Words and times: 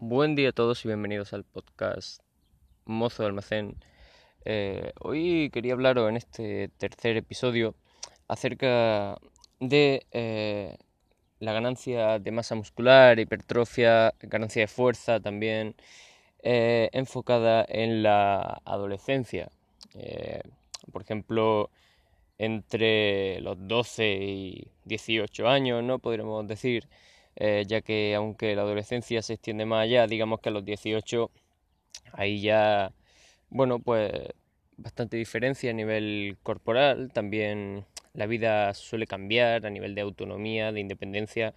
Buen 0.00 0.36
día 0.36 0.50
a 0.50 0.52
todos 0.52 0.84
y 0.84 0.88
bienvenidos 0.88 1.32
al 1.32 1.42
podcast 1.42 2.22
Mozo 2.84 3.24
de 3.24 3.30
Almacén. 3.30 3.82
Eh, 4.44 4.92
hoy 5.00 5.50
quería 5.52 5.72
hablaros 5.72 6.08
en 6.08 6.16
este 6.16 6.68
tercer 6.78 7.16
episodio 7.16 7.74
acerca 8.28 9.18
de 9.58 10.06
eh, 10.12 10.76
la 11.40 11.52
ganancia 11.52 12.20
de 12.20 12.30
masa 12.30 12.54
muscular, 12.54 13.18
hipertrofia, 13.18 14.14
ganancia 14.20 14.62
de 14.62 14.68
fuerza 14.68 15.18
también, 15.18 15.74
eh, 16.44 16.90
enfocada 16.92 17.66
en 17.68 18.04
la 18.04 18.62
adolescencia. 18.64 19.50
por 20.92 21.02
ejemplo, 21.02 21.70
entre 22.38 23.40
los 23.40 23.56
12 23.66 24.06
y 24.06 24.68
18 24.84 25.48
años, 25.48 25.82
¿no? 25.82 25.98
Podríamos 25.98 26.46
decir 26.46 26.88
eh, 27.40 27.64
ya 27.68 27.82
que 27.82 28.14
aunque 28.16 28.56
la 28.56 28.62
adolescencia 28.62 29.22
se 29.22 29.34
extiende 29.34 29.64
más 29.64 29.84
allá, 29.84 30.06
digamos 30.08 30.40
que 30.40 30.48
a 30.48 30.52
los 30.52 30.64
18 30.64 31.30
ahí 32.12 32.40
ya, 32.42 32.92
bueno, 33.50 33.78
pues 33.80 34.12
bastante 34.76 35.16
diferencia 35.16 35.70
a 35.70 35.74
nivel 35.74 36.36
corporal, 36.42 37.12
también 37.12 37.86
la 38.14 38.26
vida 38.26 38.74
suele 38.74 39.06
cambiar 39.06 39.66
a 39.66 39.70
nivel 39.70 39.94
de 39.94 40.02
autonomía, 40.02 40.72
de 40.72 40.80
independencia, 40.80 41.54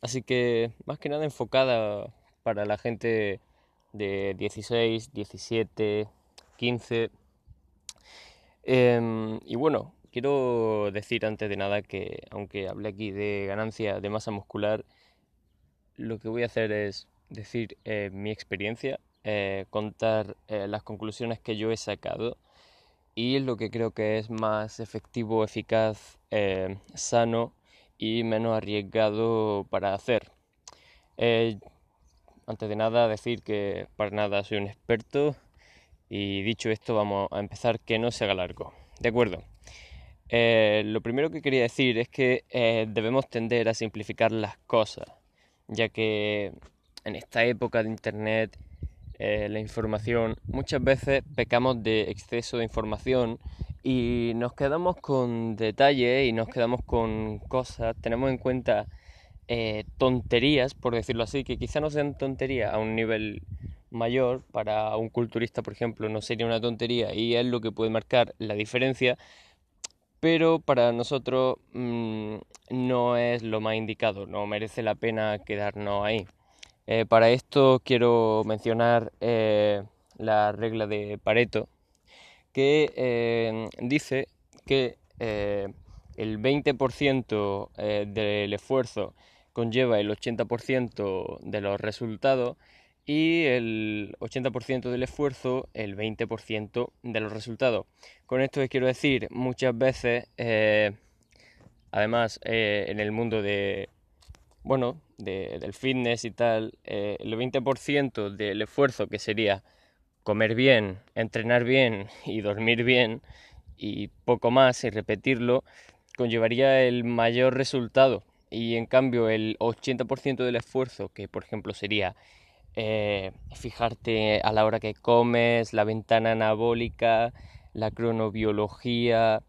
así 0.00 0.22
que 0.22 0.72
más 0.86 0.98
que 0.98 1.08
nada 1.08 1.24
enfocada 1.24 2.12
para 2.44 2.64
la 2.64 2.78
gente 2.78 3.40
de 3.92 4.34
16, 4.38 5.12
17, 5.12 6.08
15. 6.56 7.10
y 9.44 9.56
bueno, 9.56 9.94
quiero 10.12 10.90
decir 10.92 11.26
antes 11.26 11.48
de 11.48 11.56
nada 11.56 11.82
que 11.82 12.26
aunque 12.30 12.68
hable 12.68 12.88
aquí 12.88 13.10
de 13.10 13.46
ganancia 13.48 14.00
de 14.00 14.10
masa 14.10 14.30
muscular, 14.30 14.84
lo 15.96 16.18
que 16.18 16.28
voy 16.28 16.42
a 16.42 16.46
hacer 16.46 16.72
es 16.72 17.06
decir 17.28 17.76
eh, 17.84 18.10
mi 18.12 18.30
experiencia, 18.30 19.00
eh, 19.24 19.66
contar 19.70 20.36
eh, 20.48 20.66
las 20.68 20.82
conclusiones 20.82 21.40
que 21.40 21.56
yo 21.56 21.70
he 21.72 21.76
sacado 21.76 22.36
y 23.14 23.38
lo 23.40 23.56
que 23.56 23.70
creo 23.70 23.92
que 23.92 24.18
es 24.18 24.30
más 24.30 24.80
efectivo, 24.80 25.44
eficaz, 25.44 26.18
sano 26.94 27.54
y 27.98 28.24
menos 28.24 28.56
arriesgado 28.56 29.66
para 29.70 29.94
hacer. 29.94 30.30
antes 32.46 32.68
de 32.68 32.76
nada 32.76 33.08
decir 33.08 33.42
que 33.42 33.88
para 33.96 34.10
nada 34.10 34.44
soy 34.44 34.58
un 34.58 34.66
experto 34.66 35.34
y 36.10 36.42
dicho 36.42 36.70
esto 36.70 36.94
vamos 36.94 37.28
a 37.32 37.40
empezar 37.40 37.80
que 37.80 37.98
no 37.98 38.10
se 38.10 38.24
haga 38.24 38.34
largo. 38.34 38.74
De 39.00 39.08
acuerdo. 39.08 39.42
lo 40.30 41.00
primero 41.00 41.30
que 41.30 41.42
quería 41.42 41.62
decir 41.62 41.98
es 41.98 42.08
que 42.08 42.44
debemos 42.88 43.28
tender 43.30 43.68
a 43.68 43.74
simplificar 43.74 44.32
las 44.32 44.58
cosas 44.66 45.08
ya 45.68 45.88
que 45.88 46.52
en 47.04 47.16
esta 47.16 47.44
época 47.44 47.82
de 47.82 47.88
Internet, 47.90 48.56
eh, 49.18 49.48
la 49.48 49.60
información, 49.60 50.36
muchas 50.46 50.82
veces 50.82 51.22
pecamos 51.34 51.82
de 51.82 52.10
exceso 52.10 52.58
de 52.58 52.64
información 52.64 53.38
y 53.82 54.32
nos 54.36 54.52
quedamos 54.52 54.96
con 54.96 55.56
detalles 55.56 56.28
y 56.28 56.32
nos 56.32 56.48
quedamos 56.48 56.82
con 56.84 57.38
cosas, 57.38 57.96
tenemos 58.00 58.30
en 58.30 58.38
cuenta 58.38 58.86
eh, 59.48 59.84
tonterías, 59.96 60.74
por 60.74 60.94
decirlo 60.94 61.22
así, 61.22 61.44
que 61.44 61.56
quizá 61.56 61.80
no 61.80 61.90
sean 61.90 62.18
tonterías 62.18 62.74
a 62.74 62.78
un 62.78 62.96
nivel 62.96 63.42
mayor, 63.90 64.42
para 64.52 64.96
un 64.96 65.08
culturista, 65.08 65.62
por 65.62 65.72
ejemplo, 65.72 66.08
no 66.08 66.20
sería 66.20 66.46
una 66.46 66.60
tontería 66.60 67.14
y 67.14 67.36
es 67.36 67.46
lo 67.46 67.60
que 67.60 67.72
puede 67.72 67.90
marcar 67.90 68.34
la 68.38 68.54
diferencia, 68.54 69.16
pero 70.26 70.58
para 70.58 70.90
nosotros 70.90 71.58
mm, 71.72 72.38
no 72.70 73.16
es 73.16 73.44
lo 73.44 73.60
más 73.60 73.76
indicado, 73.76 74.26
no 74.26 74.44
merece 74.44 74.82
la 74.82 74.96
pena 74.96 75.38
quedarnos 75.38 76.04
ahí. 76.04 76.26
Eh, 76.88 77.06
para 77.06 77.30
esto 77.30 77.80
quiero 77.84 78.42
mencionar 78.44 79.12
eh, 79.20 79.84
la 80.18 80.50
regla 80.50 80.88
de 80.88 81.16
Pareto, 81.22 81.68
que 82.52 82.92
eh, 82.96 83.68
dice 83.78 84.26
que 84.66 84.98
el 85.20 86.40
20% 86.42 87.70
del 88.12 88.52
esfuerzo 88.52 89.14
conlleva 89.52 90.00
el 90.00 90.10
80% 90.10 91.38
de 91.40 91.60
los 91.60 91.80
resultados 91.80 92.56
y 93.06 93.44
el 93.44 94.16
80% 94.18 94.90
del 94.90 95.04
esfuerzo, 95.04 95.68
el 95.74 95.96
20% 95.96 96.90
de 97.02 97.20
los 97.20 97.32
resultados. 97.32 97.86
Con 98.26 98.40
esto 98.40 98.60
les 98.60 98.68
quiero 98.68 98.86
decir, 98.88 99.28
muchas 99.30 99.78
veces, 99.78 100.28
eh, 100.36 100.92
además 101.92 102.40
eh, 102.44 102.86
en 102.88 102.98
el 102.98 103.12
mundo 103.12 103.42
de, 103.42 103.88
bueno, 104.64 105.00
del 105.18 105.72
fitness 105.72 106.24
y 106.24 106.32
tal, 106.32 106.72
eh, 106.84 107.16
el 107.20 107.34
20% 107.36 108.30
del 108.30 108.60
esfuerzo 108.62 109.06
que 109.06 109.20
sería 109.20 109.62
comer 110.24 110.56
bien, 110.56 110.98
entrenar 111.14 111.62
bien 111.62 112.08
y 112.26 112.40
dormir 112.40 112.82
bien 112.82 113.22
y 113.76 114.08
poco 114.24 114.50
más 114.50 114.82
y 114.82 114.90
repetirlo, 114.90 115.62
conllevaría 116.16 116.82
el 116.82 117.04
mayor 117.04 117.54
resultado. 117.54 118.24
Y 118.50 118.76
en 118.76 118.86
cambio 118.86 119.28
el 119.28 119.56
80% 119.60 120.44
del 120.44 120.56
esfuerzo, 120.56 121.10
que 121.10 121.28
por 121.28 121.44
ejemplo 121.44 121.74
sería 121.74 122.16
eh, 122.76 123.32
fijarte 123.54 124.40
a 124.42 124.52
la 124.52 124.66
hora 124.66 124.80
que 124.80 124.94
comes, 124.94 125.72
la 125.72 125.84
ventana 125.84 126.32
anabólica, 126.32 127.32
la 127.72 127.90
cronobiología, 127.90 129.42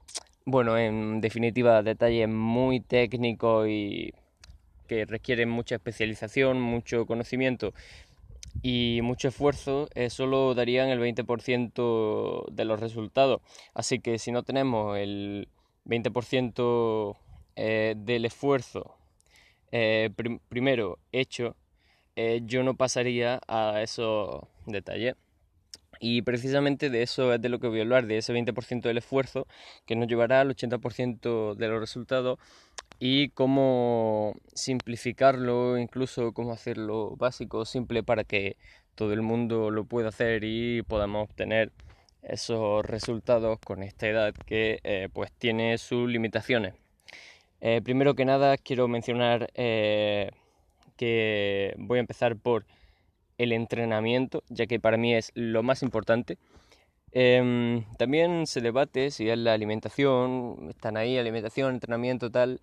bueno, 0.46 0.78
en 0.78 1.20
definitiva, 1.20 1.84
detalles 1.84 2.30
muy 2.30 2.80
técnicos 2.80 3.68
y 3.68 4.14
que 4.88 5.06
requieren 5.06 5.50
mucha 5.50 5.76
especialización, 5.76 6.62
mucho 6.62 7.06
conocimiento 7.06 7.74
y 8.64 9.02
mucho 9.04 9.28
esfuerzo, 9.28 9.90
eh, 9.94 10.10
solo 10.10 10.56
darían 10.56 10.88
el 10.88 11.00
20% 11.00 12.46
de 12.50 12.66
los 12.66 12.80
resultados. 12.80 13.42
Así 13.74 14.00
que 14.00 14.20
si 14.20 14.32
no 14.32 14.44
tenemos 14.44 14.98
el 14.98 15.50
20% 15.86 17.18
eh, 17.58 17.96
del 17.98 18.26
esfuerzo 18.26 18.96
primero 20.50 20.98
hecho, 21.12 21.58
eh, 22.18 22.42
yo 22.46 22.64
no 22.64 22.76
pasaría 22.76 23.40
a 23.48 23.82
esos 23.84 24.42
detalles. 24.66 25.16
Y 26.00 26.24
precisamente 26.24 26.90
de 26.90 27.04
eso 27.04 27.32
es 27.34 27.42
de 27.42 27.50
lo 27.50 27.60
que 27.60 27.68
voy 27.68 27.80
a 27.80 27.84
hablar, 27.84 28.08
de 28.08 28.18
ese 28.18 28.34
20% 28.34 28.82
del 28.82 28.98
esfuerzo 28.98 29.48
que 29.86 29.96
nos 29.96 30.08
llevará 30.08 30.42
al 30.42 30.50
80% 30.50 31.56
de 31.56 31.68
los 31.68 31.80
resultados 31.80 32.40
y 33.00 33.30
cómo 33.30 34.34
simplificarlo, 34.54 35.78
incluso 35.78 36.34
cómo 36.34 36.54
hacerlo 36.54 37.16
básico, 37.18 37.66
simple 37.66 38.02
para 38.02 38.24
que 38.24 38.58
todo 38.96 39.14
el 39.14 39.22
mundo 39.22 39.70
lo 39.70 39.86
pueda 39.86 40.10
hacer 40.10 40.44
y 40.44 40.82
podamos 40.82 41.30
obtener 41.30 41.72
esos 42.24 42.84
resultados 42.84 43.60
con 43.60 43.84
esta 43.84 44.08
edad 44.08 44.34
que 44.46 44.80
eh, 44.84 45.10
pues 45.14 45.32
tiene 45.34 45.78
sus 45.78 46.10
limitaciones. 46.10 46.74
Eh, 47.62 47.82
primero 47.84 48.16
que 48.16 48.26
nada 48.26 48.58
quiero 48.58 48.88
mencionar 48.88 49.52
que 50.98 51.74
voy 51.78 51.98
a 51.98 52.02
empezar 52.02 52.36
por 52.36 52.66
el 53.38 53.52
entrenamiento, 53.54 54.44
ya 54.50 54.66
que 54.66 54.80
para 54.80 54.98
mí 54.98 55.14
es 55.16 55.32
lo 55.36 55.64
más 55.64 55.84
importante. 55.84 56.38
Em, 57.12 57.86
también 57.98 58.48
se 58.48 58.62
debate 58.62 59.12
si 59.12 59.30
es 59.30 59.38
la 59.38 59.54
alimentación, 59.54 60.68
están 60.70 60.98
ahí, 60.98 61.18
alimentación, 61.18 61.74
entrenamiento, 61.76 62.32
tal. 62.32 62.62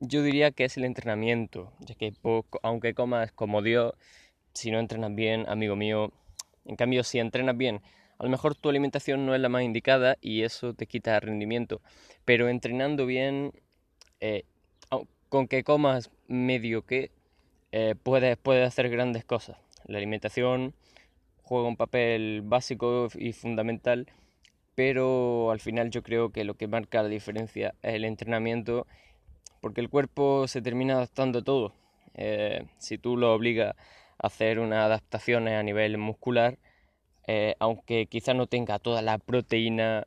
Yo 0.00 0.22
diría 0.22 0.50
que 0.50 0.64
es 0.64 0.76
el 0.76 0.84
entrenamiento, 0.84 1.72
ya 1.80 1.94
que 1.94 2.12
aunque 2.62 2.94
comas 2.94 3.32
como 3.32 3.62
Dios, 3.62 3.94
si 4.54 4.70
no 4.70 4.78
entrenas 4.80 5.14
bien, 5.14 5.48
amigo 5.48 5.76
mío, 5.76 6.12
en 6.64 6.76
cambio 6.76 7.04
si 7.04 7.18
entrenas 7.18 7.56
bien, 7.56 7.80
a 8.18 8.24
lo 8.24 8.30
mejor 8.30 8.54
tu 8.54 8.68
alimentación 8.68 9.26
no 9.26 9.34
es 9.34 9.40
la 9.40 9.48
más 9.48 9.62
indicada 9.62 10.16
y 10.20 10.42
eso 10.42 10.74
te 10.74 10.86
quita 10.86 11.18
rendimiento, 11.20 11.80
pero 12.24 12.48
entrenando 12.48 13.06
bien, 13.06 13.52
eh, 14.20 14.44
con 15.30 15.48
que 15.48 15.64
comas 15.64 16.10
medio 16.28 16.84
que, 16.84 17.10
eh, 17.72 17.94
puede, 18.02 18.36
hacer 18.64 18.88
grandes 18.90 19.24
cosas. 19.24 19.56
La 19.86 19.98
alimentación 19.98 20.74
juega 21.42 21.68
un 21.68 21.76
papel 21.76 22.42
básico 22.44 23.08
y 23.14 23.32
fundamental, 23.32 24.06
pero 24.74 25.50
al 25.50 25.60
final 25.60 25.90
yo 25.90 26.02
creo 26.02 26.30
que 26.30 26.44
lo 26.44 26.54
que 26.54 26.68
marca 26.68 27.02
la 27.02 27.08
diferencia 27.08 27.74
es 27.82 27.94
el 27.94 28.04
entrenamiento, 28.04 28.86
porque 29.60 29.80
el 29.80 29.90
cuerpo 29.90 30.48
se 30.48 30.62
termina 30.62 30.94
adaptando 30.94 31.40
a 31.40 31.42
todo. 31.42 31.74
Eh, 32.14 32.66
si 32.78 32.98
tú 32.98 33.16
lo 33.16 33.34
obligas 33.34 33.76
a 34.18 34.26
hacer 34.26 34.58
unas 34.58 34.84
adaptaciones 34.84 35.54
a 35.54 35.62
nivel 35.62 35.98
muscular, 35.98 36.58
eh, 37.26 37.54
aunque 37.60 38.06
quizás 38.06 38.34
no 38.34 38.46
tenga 38.46 38.78
toda 38.78 39.02
la 39.02 39.18
proteína, 39.18 40.06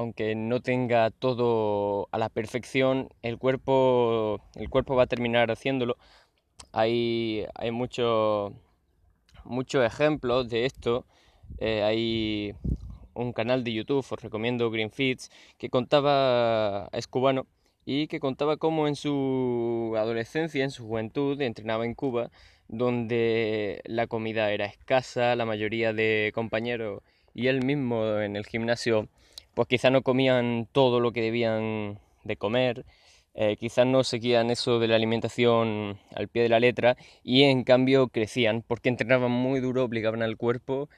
aunque 0.00 0.34
no 0.34 0.60
tenga 0.60 1.10
todo 1.10 2.08
a 2.12 2.18
la 2.18 2.28
perfección, 2.28 3.08
el 3.22 3.38
cuerpo, 3.38 4.40
el 4.54 4.68
cuerpo 4.70 4.96
va 4.96 5.04
a 5.04 5.06
terminar 5.06 5.50
haciéndolo 5.50 5.96
hay, 6.72 7.46
hay 7.54 7.70
muchos 7.70 8.52
ejemplos 9.84 10.48
de 10.48 10.66
esto. 10.66 11.06
Eh, 11.58 11.82
hay 11.82 12.54
un 13.14 13.32
canal 13.32 13.64
de 13.64 13.72
YouTube, 13.72 14.06
os 14.10 14.22
recomiendo 14.22 14.70
Green 14.70 14.90
Feeds, 14.90 15.30
que 15.58 15.68
contaba, 15.68 16.88
es 16.92 17.06
cubano, 17.08 17.46
y 17.84 18.06
que 18.06 18.20
contaba 18.20 18.56
cómo 18.56 18.86
en 18.88 18.96
su 18.96 19.94
adolescencia, 19.96 20.64
en 20.64 20.70
su 20.70 20.86
juventud, 20.86 21.40
entrenaba 21.40 21.84
en 21.84 21.94
Cuba, 21.94 22.30
donde 22.68 23.80
la 23.84 24.06
comida 24.06 24.52
era 24.52 24.66
escasa, 24.66 25.34
la 25.36 25.44
mayoría 25.44 25.92
de 25.92 26.30
compañeros 26.34 27.02
y 27.34 27.48
él 27.48 27.64
mismo 27.64 28.20
en 28.20 28.36
el 28.36 28.46
gimnasio, 28.46 29.08
pues 29.60 29.68
quizá 29.68 29.90
no 29.90 30.00
comían 30.00 30.66
todo 30.72 31.00
lo 31.00 31.12
que 31.12 31.20
debían 31.20 31.98
de 32.24 32.36
comer, 32.38 32.86
eh, 33.34 33.58
quizás 33.58 33.86
no 33.86 34.04
seguían 34.04 34.50
eso 34.50 34.78
de 34.78 34.88
la 34.88 34.96
alimentación 34.96 35.98
al 36.14 36.28
pie 36.28 36.44
de 36.44 36.48
la 36.48 36.60
letra 36.60 36.96
y 37.22 37.42
en 37.42 37.64
cambio 37.64 38.08
crecían 38.08 38.64
porque 38.66 38.88
entrenaban 38.88 39.30
muy 39.30 39.60
duro, 39.60 39.84
obligaban 39.84 40.22
al 40.22 40.38
cuerpo 40.38 40.88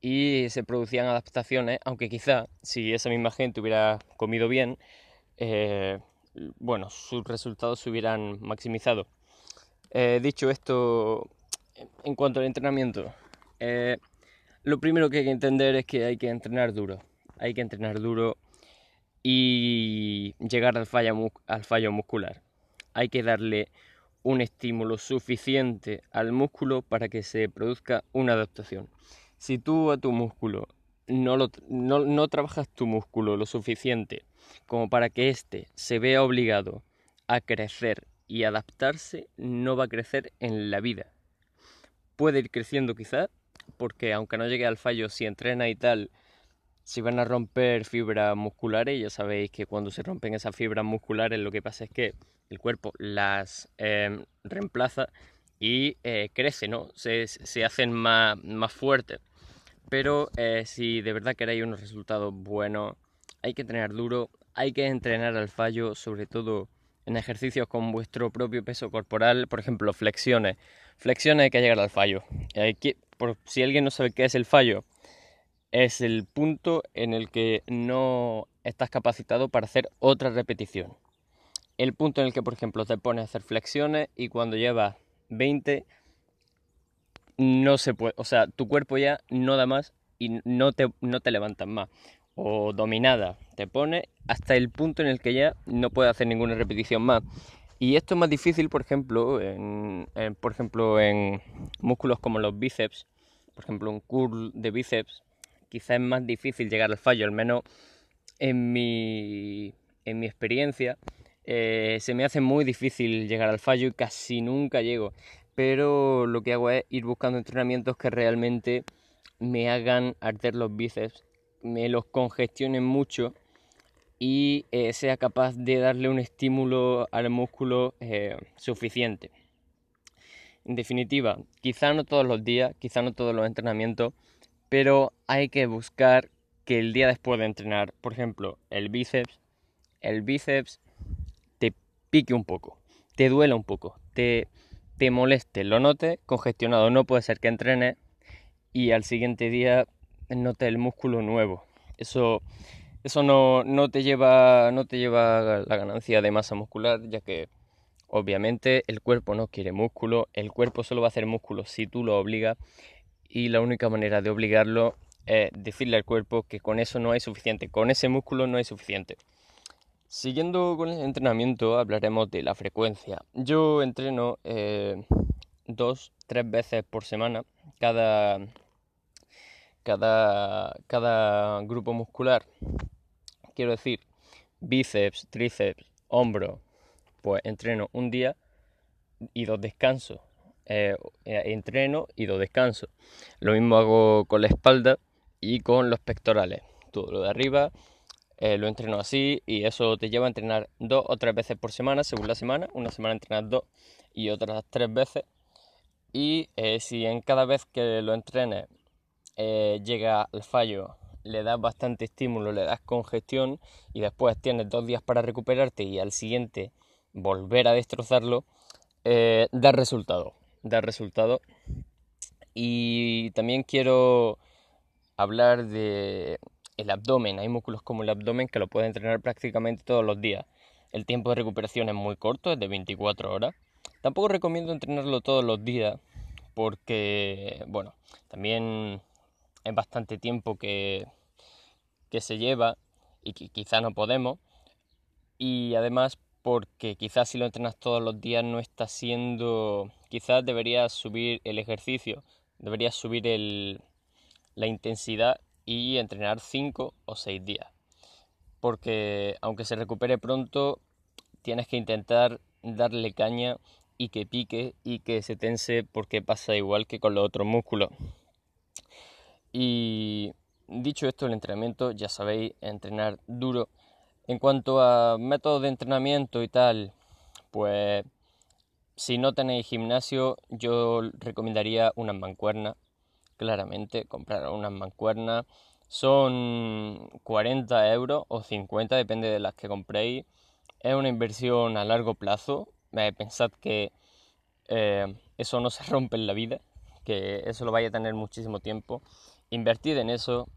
y 0.00 0.46
se 0.48 0.64
producían 0.64 1.04
adaptaciones, 1.04 1.80
aunque 1.84 2.08
quizá 2.08 2.46
si 2.62 2.94
esa 2.94 3.10
misma 3.10 3.30
gente 3.30 3.60
hubiera 3.60 3.98
comido 4.16 4.48
bien, 4.48 4.78
eh, 5.36 5.98
bueno, 6.58 6.88
sus 6.88 7.22
resultados 7.24 7.78
se 7.78 7.90
hubieran 7.90 8.40
maximizado. 8.40 9.06
Eh, 9.90 10.20
dicho 10.22 10.48
esto, 10.48 11.28
en 12.04 12.14
cuanto 12.14 12.40
al 12.40 12.46
entrenamiento, 12.46 13.12
lo 14.62 14.80
primero 14.80 15.10
que 15.10 15.18
hay 15.18 15.24
que 15.24 15.30
entender 15.30 15.74
es 15.76 15.84
que 15.84 16.06
hay 16.06 16.16
que 16.16 16.30
entrenar 16.30 16.72
duro. 16.72 17.02
Hay 17.38 17.54
que 17.54 17.60
entrenar 17.60 18.00
duro 18.00 18.36
y 19.22 20.34
llegar 20.38 20.76
al 20.76 20.86
al 21.46 21.64
fallo 21.64 21.92
muscular. 21.92 22.42
Hay 22.94 23.08
que 23.08 23.22
darle 23.22 23.68
un 24.22 24.40
estímulo 24.40 24.98
suficiente 24.98 26.02
al 26.10 26.32
músculo 26.32 26.82
para 26.82 27.08
que 27.08 27.22
se 27.22 27.48
produzca 27.48 28.04
una 28.12 28.34
adaptación. 28.34 28.88
Si 29.38 29.58
tú 29.58 29.90
a 29.90 29.98
tu 29.98 30.12
músculo 30.12 30.68
no, 31.06 31.36
no, 31.68 32.04
no 32.04 32.28
trabajas 32.28 32.68
tu 32.68 32.86
músculo 32.86 33.36
lo 33.36 33.46
suficiente 33.46 34.24
como 34.66 34.88
para 34.88 35.08
que 35.10 35.30
éste 35.30 35.68
se 35.74 35.98
vea 35.98 36.22
obligado 36.22 36.82
a 37.26 37.40
crecer 37.40 38.06
y 38.26 38.44
adaptarse, 38.44 39.28
no 39.36 39.76
va 39.76 39.84
a 39.84 39.88
crecer 39.88 40.32
en 40.40 40.70
la 40.70 40.80
vida. 40.80 41.12
Puede 42.16 42.40
ir 42.40 42.50
creciendo 42.50 42.94
quizá, 42.94 43.30
porque 43.76 44.12
aunque 44.12 44.36
no 44.38 44.46
llegue 44.46 44.66
al 44.66 44.76
fallo, 44.76 45.08
si 45.08 45.24
entrena 45.24 45.68
y 45.68 45.74
tal, 45.74 46.10
si 46.88 47.02
van 47.02 47.18
a 47.18 47.24
romper 47.26 47.84
fibras 47.84 48.34
musculares, 48.34 48.98
ya 48.98 49.10
sabéis 49.10 49.50
que 49.50 49.66
cuando 49.66 49.90
se 49.90 50.02
rompen 50.02 50.32
esas 50.32 50.56
fibras 50.56 50.86
musculares 50.86 51.38
lo 51.38 51.52
que 51.52 51.60
pasa 51.60 51.84
es 51.84 51.90
que 51.90 52.14
el 52.48 52.58
cuerpo 52.58 52.94
las 52.96 53.68
em, 53.76 54.24
reemplaza 54.42 55.10
y 55.60 55.98
eh, 56.02 56.30
crece, 56.32 56.66
¿no? 56.66 56.88
Se, 56.94 57.26
hacen 57.62 57.92
más, 57.92 58.42
más 58.42 58.72
fuertes. 58.72 59.20
Pero 59.90 60.30
eh, 60.38 60.62
si 60.64 61.02
de 61.02 61.12
verdad 61.12 61.36
queréis 61.36 61.62
unos 61.62 61.82
resultados 61.82 62.32
buenos, 62.32 62.94
hay 63.42 63.52
que 63.52 63.62
entrenar 63.62 63.92
duro, 63.92 64.30
hay 64.54 64.72
que 64.72 64.86
entrenar 64.86 65.36
al 65.36 65.50
fallo, 65.50 65.94
sobre 65.94 66.26
todo 66.26 66.70
en 67.04 67.18
ejercicios 67.18 67.68
con 67.68 67.92
vuestro 67.92 68.30
propio 68.30 68.64
peso 68.64 68.90
corporal, 68.90 69.46
por 69.46 69.60
ejemplo, 69.60 69.92
flexiones. 69.92 70.56
Flexiones 70.96 71.44
hay 71.44 71.50
que 71.50 71.60
llegar 71.60 71.80
al 71.80 71.90
fallo. 71.90 72.24
por, 73.18 73.36
si 73.44 73.62
alguien 73.62 73.84
no 73.84 73.90
sabe 73.90 74.10
qué 74.12 74.24
es 74.24 74.34
el 74.34 74.46
fallo, 74.46 74.84
es 75.72 76.00
el 76.00 76.26
punto 76.26 76.82
en 76.94 77.14
el 77.14 77.30
que 77.30 77.62
no 77.66 78.48
estás 78.64 78.90
capacitado 78.90 79.48
para 79.48 79.66
hacer 79.66 79.88
otra 79.98 80.30
repetición. 80.30 80.94
El 81.76 81.94
punto 81.94 82.20
en 82.20 82.26
el 82.26 82.32
que, 82.32 82.42
por 82.42 82.54
ejemplo, 82.54 82.84
te 82.84 82.98
pones 82.98 83.22
a 83.22 83.24
hacer 83.26 83.42
flexiones 83.42 84.08
y 84.16 84.28
cuando 84.28 84.56
llevas 84.56 84.96
20 85.28 85.86
no 87.36 87.78
se 87.78 87.94
puede, 87.94 88.14
o 88.16 88.24
sea, 88.24 88.48
tu 88.48 88.66
cuerpo 88.66 88.98
ya 88.98 89.20
no 89.30 89.56
da 89.56 89.66
más 89.66 89.92
y 90.18 90.40
no 90.44 90.72
te, 90.72 90.88
no 91.00 91.20
te 91.20 91.30
levantas 91.30 91.68
más. 91.68 91.88
O 92.34 92.72
dominada, 92.72 93.36
te 93.56 93.66
pone 93.66 94.08
hasta 94.26 94.56
el 94.56 94.70
punto 94.70 95.02
en 95.02 95.08
el 95.08 95.20
que 95.20 95.34
ya 95.34 95.54
no 95.66 95.90
puede 95.90 96.10
hacer 96.10 96.26
ninguna 96.26 96.54
repetición 96.54 97.02
más. 97.02 97.22
Y 97.80 97.96
esto 97.96 98.14
es 98.14 98.18
más 98.18 98.30
difícil, 98.30 98.68
por 98.68 98.80
ejemplo, 98.80 99.40
por 100.40 100.52
ejemplo, 100.52 101.00
en 101.00 101.40
músculos 101.80 102.18
como 102.18 102.40
los 102.40 102.58
bíceps, 102.58 103.06
por 103.54 103.64
ejemplo, 103.64 103.90
un 103.90 104.00
curl 104.00 104.50
de 104.52 104.70
bíceps, 104.72 105.22
quizás 105.68 105.96
es 105.96 106.00
más 106.00 106.26
difícil 106.26 106.68
llegar 106.68 106.90
al 106.90 106.98
fallo, 106.98 107.24
al 107.24 107.32
menos 107.32 107.62
en 108.38 108.72
mi, 108.72 109.74
en 110.04 110.20
mi 110.20 110.26
experiencia, 110.26 110.98
eh, 111.44 111.98
se 112.00 112.14
me 112.14 112.24
hace 112.24 112.40
muy 112.40 112.64
difícil 112.64 113.28
llegar 113.28 113.48
al 113.48 113.58
fallo 113.58 113.88
y 113.88 113.92
casi 113.92 114.42
nunca 114.42 114.82
llego 114.82 115.12
pero 115.58 116.28
lo 116.28 116.42
que 116.42 116.52
hago 116.52 116.70
es 116.70 116.84
ir 116.88 117.04
buscando 117.04 117.36
entrenamientos 117.36 117.96
que 117.96 118.10
realmente 118.10 118.84
me 119.40 119.68
hagan 119.68 120.14
arder 120.20 120.54
los 120.54 120.76
bíceps, 120.76 121.24
me 121.62 121.88
los 121.88 122.04
congestionen 122.04 122.84
mucho 122.84 123.34
y 124.20 124.66
eh, 124.70 124.92
sea 124.92 125.16
capaz 125.16 125.56
de 125.56 125.78
darle 125.78 126.10
un 126.10 126.20
estímulo 126.20 127.08
al 127.10 127.28
músculo 127.30 127.96
eh, 127.98 128.36
suficiente. 128.54 129.32
En 130.64 130.76
definitiva, 130.76 131.38
quizá 131.60 131.92
no 131.92 132.04
todos 132.04 132.24
los 132.24 132.44
días, 132.44 132.72
quizá 132.78 133.02
no 133.02 133.12
todos 133.12 133.34
los 133.34 133.44
entrenamientos, 133.44 134.12
pero 134.68 135.12
hay 135.26 135.48
que 135.48 135.66
buscar 135.66 136.30
que 136.64 136.78
el 136.78 136.92
día 136.92 137.06
después 137.06 137.38
de 137.38 137.46
entrenar, 137.46 137.92
por 138.00 138.12
ejemplo, 138.12 138.58
el 138.70 138.88
bíceps, 138.88 139.38
el 140.00 140.22
bíceps 140.22 140.80
te 141.58 141.72
pique 142.10 142.34
un 142.34 142.44
poco, 142.44 142.78
te 143.16 143.28
duela 143.28 143.54
un 143.54 143.64
poco, 143.64 143.98
te, 144.12 144.48
te 144.98 145.10
moleste, 145.10 145.64
lo 145.64 145.80
note 145.80 146.20
congestionado. 146.26 146.90
No 146.90 147.04
puede 147.04 147.22
ser 147.22 147.40
que 147.40 147.48
entrene 147.48 147.96
y 148.72 148.90
al 148.90 149.04
siguiente 149.04 149.48
día 149.48 149.86
note 150.28 150.68
el 150.68 150.78
músculo 150.78 151.22
nuevo. 151.22 151.64
Eso, 151.96 152.42
eso 153.02 153.22
no, 153.22 153.64
no, 153.64 153.88
te 153.88 154.02
lleva, 154.02 154.70
no 154.72 154.84
te 154.84 154.98
lleva 154.98 155.64
la 155.66 155.76
ganancia 155.76 156.20
de 156.20 156.30
masa 156.30 156.54
muscular, 156.54 157.00
ya 157.08 157.20
que 157.20 157.48
obviamente 158.08 158.82
el 158.86 159.00
cuerpo 159.00 159.34
no 159.34 159.46
quiere 159.46 159.72
músculo, 159.72 160.28
el 160.32 160.50
cuerpo 160.50 160.84
solo 160.84 161.00
va 161.00 161.06
a 161.06 161.08
hacer 161.08 161.26
músculo 161.26 161.64
si 161.64 161.86
tú 161.86 162.04
lo 162.04 162.18
obligas 162.18 162.56
y 163.28 163.48
la 163.48 163.60
única 163.60 163.88
manera 163.88 164.22
de 164.22 164.30
obligarlo 164.30 164.96
es 165.26 165.50
decirle 165.52 165.96
al 165.98 166.04
cuerpo 166.04 166.42
que 166.44 166.60
con 166.60 166.78
eso 166.78 166.98
no 166.98 167.10
hay 167.10 167.20
suficiente, 167.20 167.68
con 167.68 167.90
ese 167.90 168.08
músculo 168.08 168.46
no 168.46 168.56
hay 168.56 168.64
suficiente. 168.64 169.16
Siguiendo 170.08 170.74
con 170.78 170.88
el 170.88 171.00
entrenamiento, 171.00 171.78
hablaremos 171.78 172.30
de 172.30 172.42
la 172.42 172.54
frecuencia. 172.54 173.20
Yo 173.34 173.82
entreno 173.82 174.38
eh, 174.42 175.04
dos, 175.66 176.12
tres 176.26 176.50
veces 176.50 176.82
por 176.88 177.04
semana 177.04 177.42
cada, 177.78 178.40
cada, 179.82 180.74
cada 180.86 181.60
grupo 181.62 181.92
muscular. 181.92 182.42
Quiero 183.54 183.72
decir, 183.72 184.00
bíceps, 184.60 185.26
tríceps, 185.28 185.84
hombro, 186.08 186.60
pues 187.20 187.42
entreno 187.44 187.90
un 187.92 188.10
día 188.10 188.34
y 189.34 189.44
dos 189.44 189.60
descansos. 189.60 190.20
Eh, 190.70 190.96
entreno 191.24 192.08
y 192.14 192.26
dos 192.26 192.38
descansos. 192.38 192.90
Lo 193.40 193.52
mismo 193.52 193.76
hago 193.76 194.26
con 194.26 194.42
la 194.42 194.48
espalda 194.48 194.98
y 195.40 195.60
con 195.60 195.90
los 195.90 196.00
pectorales. 196.00 196.62
Todo 196.92 197.10
lo 197.10 197.22
de 197.22 197.30
arriba 197.30 197.72
eh, 198.40 198.56
lo 198.56 198.68
entreno 198.68 199.00
así 199.00 199.42
y 199.46 199.64
eso 199.64 199.96
te 199.96 200.10
lleva 200.10 200.26
a 200.26 200.28
entrenar 200.28 200.70
dos 200.78 201.04
o 201.08 201.16
tres 201.16 201.34
veces 201.34 201.56
por 201.58 201.72
semana, 201.72 202.04
según 202.04 202.28
la 202.28 202.36
semana. 202.36 202.68
Una 202.72 202.90
semana 202.90 203.14
entrenas 203.14 203.50
dos 203.50 203.64
y 204.14 204.30
otras 204.30 204.64
tres 204.70 204.92
veces. 204.92 205.24
Y 206.12 206.48
eh, 206.56 206.78
si 206.80 207.04
en 207.04 207.20
cada 207.20 207.44
vez 207.44 207.66
que 207.66 208.00
lo 208.00 208.14
entrenes 208.14 208.66
eh, 209.36 209.80
llega 209.84 210.22
al 210.22 210.42
fallo, 210.44 210.96
le 211.24 211.42
das 211.42 211.60
bastante 211.60 212.04
estímulo, 212.04 212.52
le 212.52 212.62
das 212.62 212.80
congestión 212.80 213.60
y 213.92 214.00
después 214.00 214.36
tienes 214.40 214.68
dos 214.68 214.86
días 214.86 215.02
para 215.02 215.20
recuperarte 215.20 215.82
y 215.82 215.98
al 215.98 216.12
siguiente 216.12 216.72
volver 217.12 217.66
a 217.68 217.72
destrozarlo, 217.72 218.44
da 219.04 219.72
resultado. 219.72 220.37
Da 220.62 220.80
resultado. 220.80 221.40
Y 222.54 223.30
también 223.32 223.62
quiero 223.62 224.38
hablar 225.16 225.66
de 225.66 226.38
el 226.76 226.90
abdomen. 226.90 227.38
Hay 227.38 227.48
músculos 227.48 227.82
como 227.82 228.02
el 228.02 228.08
abdomen 228.08 228.48
que 228.48 228.58
lo 228.58 228.68
puedes 228.68 228.86
entrenar 228.86 229.20
prácticamente 229.20 229.84
todos 229.84 230.04
los 230.04 230.20
días. 230.20 230.46
El 230.92 231.04
tiempo 231.04 231.30
de 231.30 231.36
recuperación 231.36 231.88
es 231.88 231.94
muy 231.94 232.16
corto, 232.16 232.52
es 232.52 232.58
de 232.58 232.68
24 232.68 233.32
horas. 233.32 233.54
Tampoco 234.00 234.28
recomiendo 234.28 234.72
entrenarlo 234.72 235.20
todos 235.20 235.44
los 235.44 235.64
días 235.64 235.98
porque, 236.54 237.64
bueno, 237.68 237.94
también 238.28 239.02
es 239.64 239.74
bastante 239.74 240.18
tiempo 240.18 240.56
que, 240.56 241.06
que 242.10 242.20
se 242.20 242.38
lleva 242.38 242.78
y 243.22 243.34
que 243.34 243.48
quizás 243.48 243.82
no 243.82 243.92
podemos. 243.92 244.38
Y 245.36 245.74
además 245.74 246.18
porque 246.48 246.96
quizás 246.96 247.28
si 247.28 247.36
lo 247.36 247.44
entrenas 247.44 247.76
todos 247.76 248.02
los 248.02 248.22
días 248.22 248.42
no 248.42 248.58
está 248.58 248.88
siendo... 248.88 249.92
Quizás 250.08 250.42
deberías 250.46 250.94
subir 250.94 251.42
el 251.44 251.58
ejercicio, 251.58 252.24
deberías 252.58 252.94
subir 252.94 253.26
el, 253.26 253.82
la 254.54 254.66
intensidad 254.66 255.42
y 255.66 255.98
entrenar 255.98 256.40
5 256.40 256.94
o 257.04 257.16
6 257.16 257.44
días. 257.44 257.66
Porque 258.60 259.36
aunque 259.42 259.66
se 259.66 259.76
recupere 259.76 260.16
pronto, 260.16 260.80
tienes 261.42 261.68
que 261.68 261.76
intentar 261.76 262.40
darle 262.62 263.12
caña 263.12 263.58
y 263.98 264.08
que 264.08 264.24
pique 264.24 264.74
y 264.84 265.00
que 265.00 265.20
se 265.20 265.36
tense 265.36 265.84
porque 265.84 266.22
pasa 266.22 266.56
igual 266.56 266.86
que 266.86 266.98
con 266.98 267.14
los 267.14 267.26
otros 267.26 267.46
músculos. 267.46 267.90
Y 269.52 270.32
dicho 270.66 271.06
esto, 271.08 271.26
el 271.26 271.34
entrenamiento, 271.34 271.90
ya 271.90 272.08
sabéis, 272.08 272.54
entrenar 272.62 273.18
duro 273.26 273.68
En 274.28 274.38
cuanto 274.38 274.82
a 274.82 275.16
métodos 275.18 275.62
de 275.62 275.68
entrenamiento 275.68 276.42
y 276.42 276.48
tal, 276.48 276.92
pues 277.50 278.04
si 278.94 279.16
no 279.16 279.32
tenéis 279.32 279.66
gimnasio, 279.66 280.36
yo 280.50 281.00
recomendaría 281.14 281.92
unas 281.96 282.14
mancuernas, 282.14 282.74
claramente, 283.38 284.04
comprar 284.04 284.50
unas 284.50 284.70
mancuernas. 284.70 285.46
Son 285.88 287.08
40 287.22 287.90
euros 287.94 288.24
o 288.28 288.42
50, 288.42 288.96
depende 288.96 289.28
de 289.28 289.38
las 289.40 289.54
que 289.54 289.66
compréis. 289.66 290.26
Es 290.80 290.94
una 290.94 291.08
inversión 291.08 291.78
a 291.78 291.86
largo 291.86 292.14
plazo. 292.14 292.68
Eh, 292.92 293.14
pensad 293.16 293.50
que 293.62 293.92
eh, 294.68 295.06
eso 295.38 295.60
no 295.60 295.70
se 295.70 295.84
rompe 295.90 296.16
en 296.16 296.26
la 296.26 296.34
vida, 296.34 296.60
que 297.04 297.44
eso 297.46 297.64
lo 297.64 297.72
vaya 297.72 297.88
a 297.88 297.92
tener 297.92 298.12
muchísimo 298.12 298.60
tiempo. 298.60 299.00
Invertid 299.48 299.96
en 299.96 300.10
eso, 300.10 300.48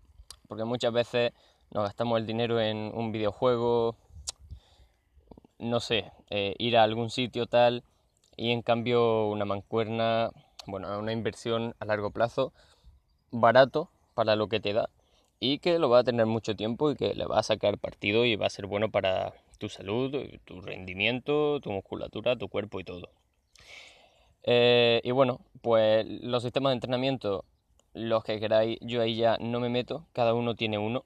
porque 0.50 0.66
muchas 0.66 0.92
veces 0.92 1.32
nos 1.72 1.84
gastamos 1.84 2.20
el 2.20 2.26
dinero 2.26 2.60
en 2.60 2.92
un 2.94 3.12
videojuego, 3.12 3.96
no 5.60 5.80
sé, 5.80 6.12
eh, 6.30 6.56
ir 6.60 6.78
a 6.78 6.84
algún 6.84 7.10
sitio 7.10 7.46
tal, 7.46 7.84
y 8.36 8.52
en 8.52 8.62
cambio 8.62 9.28
una 9.28 9.46
mancuerna, 9.46 10.32
bueno, 10.66 11.00
una 11.00 11.12
inversión 11.12 11.76
a 11.80 11.86
largo 11.86 12.12
plazo, 12.12 12.54
barato 13.32 13.90
para 14.14 14.36
lo 14.36 14.48
que 14.48 14.60
te 14.60 14.74
da 14.74 14.90
y 15.40 15.60
que 15.60 15.80
lo 15.80 15.90
va 15.90 16.00
a 16.00 16.04
tener 16.04 16.28
mucho 16.28 16.56
tiempo 16.56 16.92
y 16.92 16.96
que 16.96 17.16
le 17.16 17.26
va 17.26 17.40
a 17.40 17.44
sacar 17.44 17.80
partido 17.80 18.26
y 18.26 18.36
va 18.36 18.46
a 18.46 18.50
ser 18.50 18.68
bueno 18.68 18.92
para 18.92 19.34
tu 19.58 19.70
salud, 19.70 20.16
tu 20.46 20.62
rendimiento, 20.62 21.60
tu 21.62 21.72
musculatura, 21.72 22.36
tu 22.36 22.48
cuerpo 22.48 22.80
y 22.80 22.84
todo. 22.84 23.10
Eh, 24.44 25.02
y 25.04 25.12
bueno, 25.12 25.40
pues 25.62 26.06
los 26.06 26.44
sistemas 26.44 26.72
de 26.72 26.76
entrenamiento, 26.76 27.46
los 27.94 28.24
que 28.24 28.40
queráis, 28.40 28.78
yo 28.82 29.02
ahí 29.02 29.16
ya 29.16 29.38
no 29.40 29.60
me 29.60 29.70
meto, 29.70 30.06
cada 30.14 30.34
uno 30.34 30.56
tiene 30.56 30.78
uno, 30.78 31.06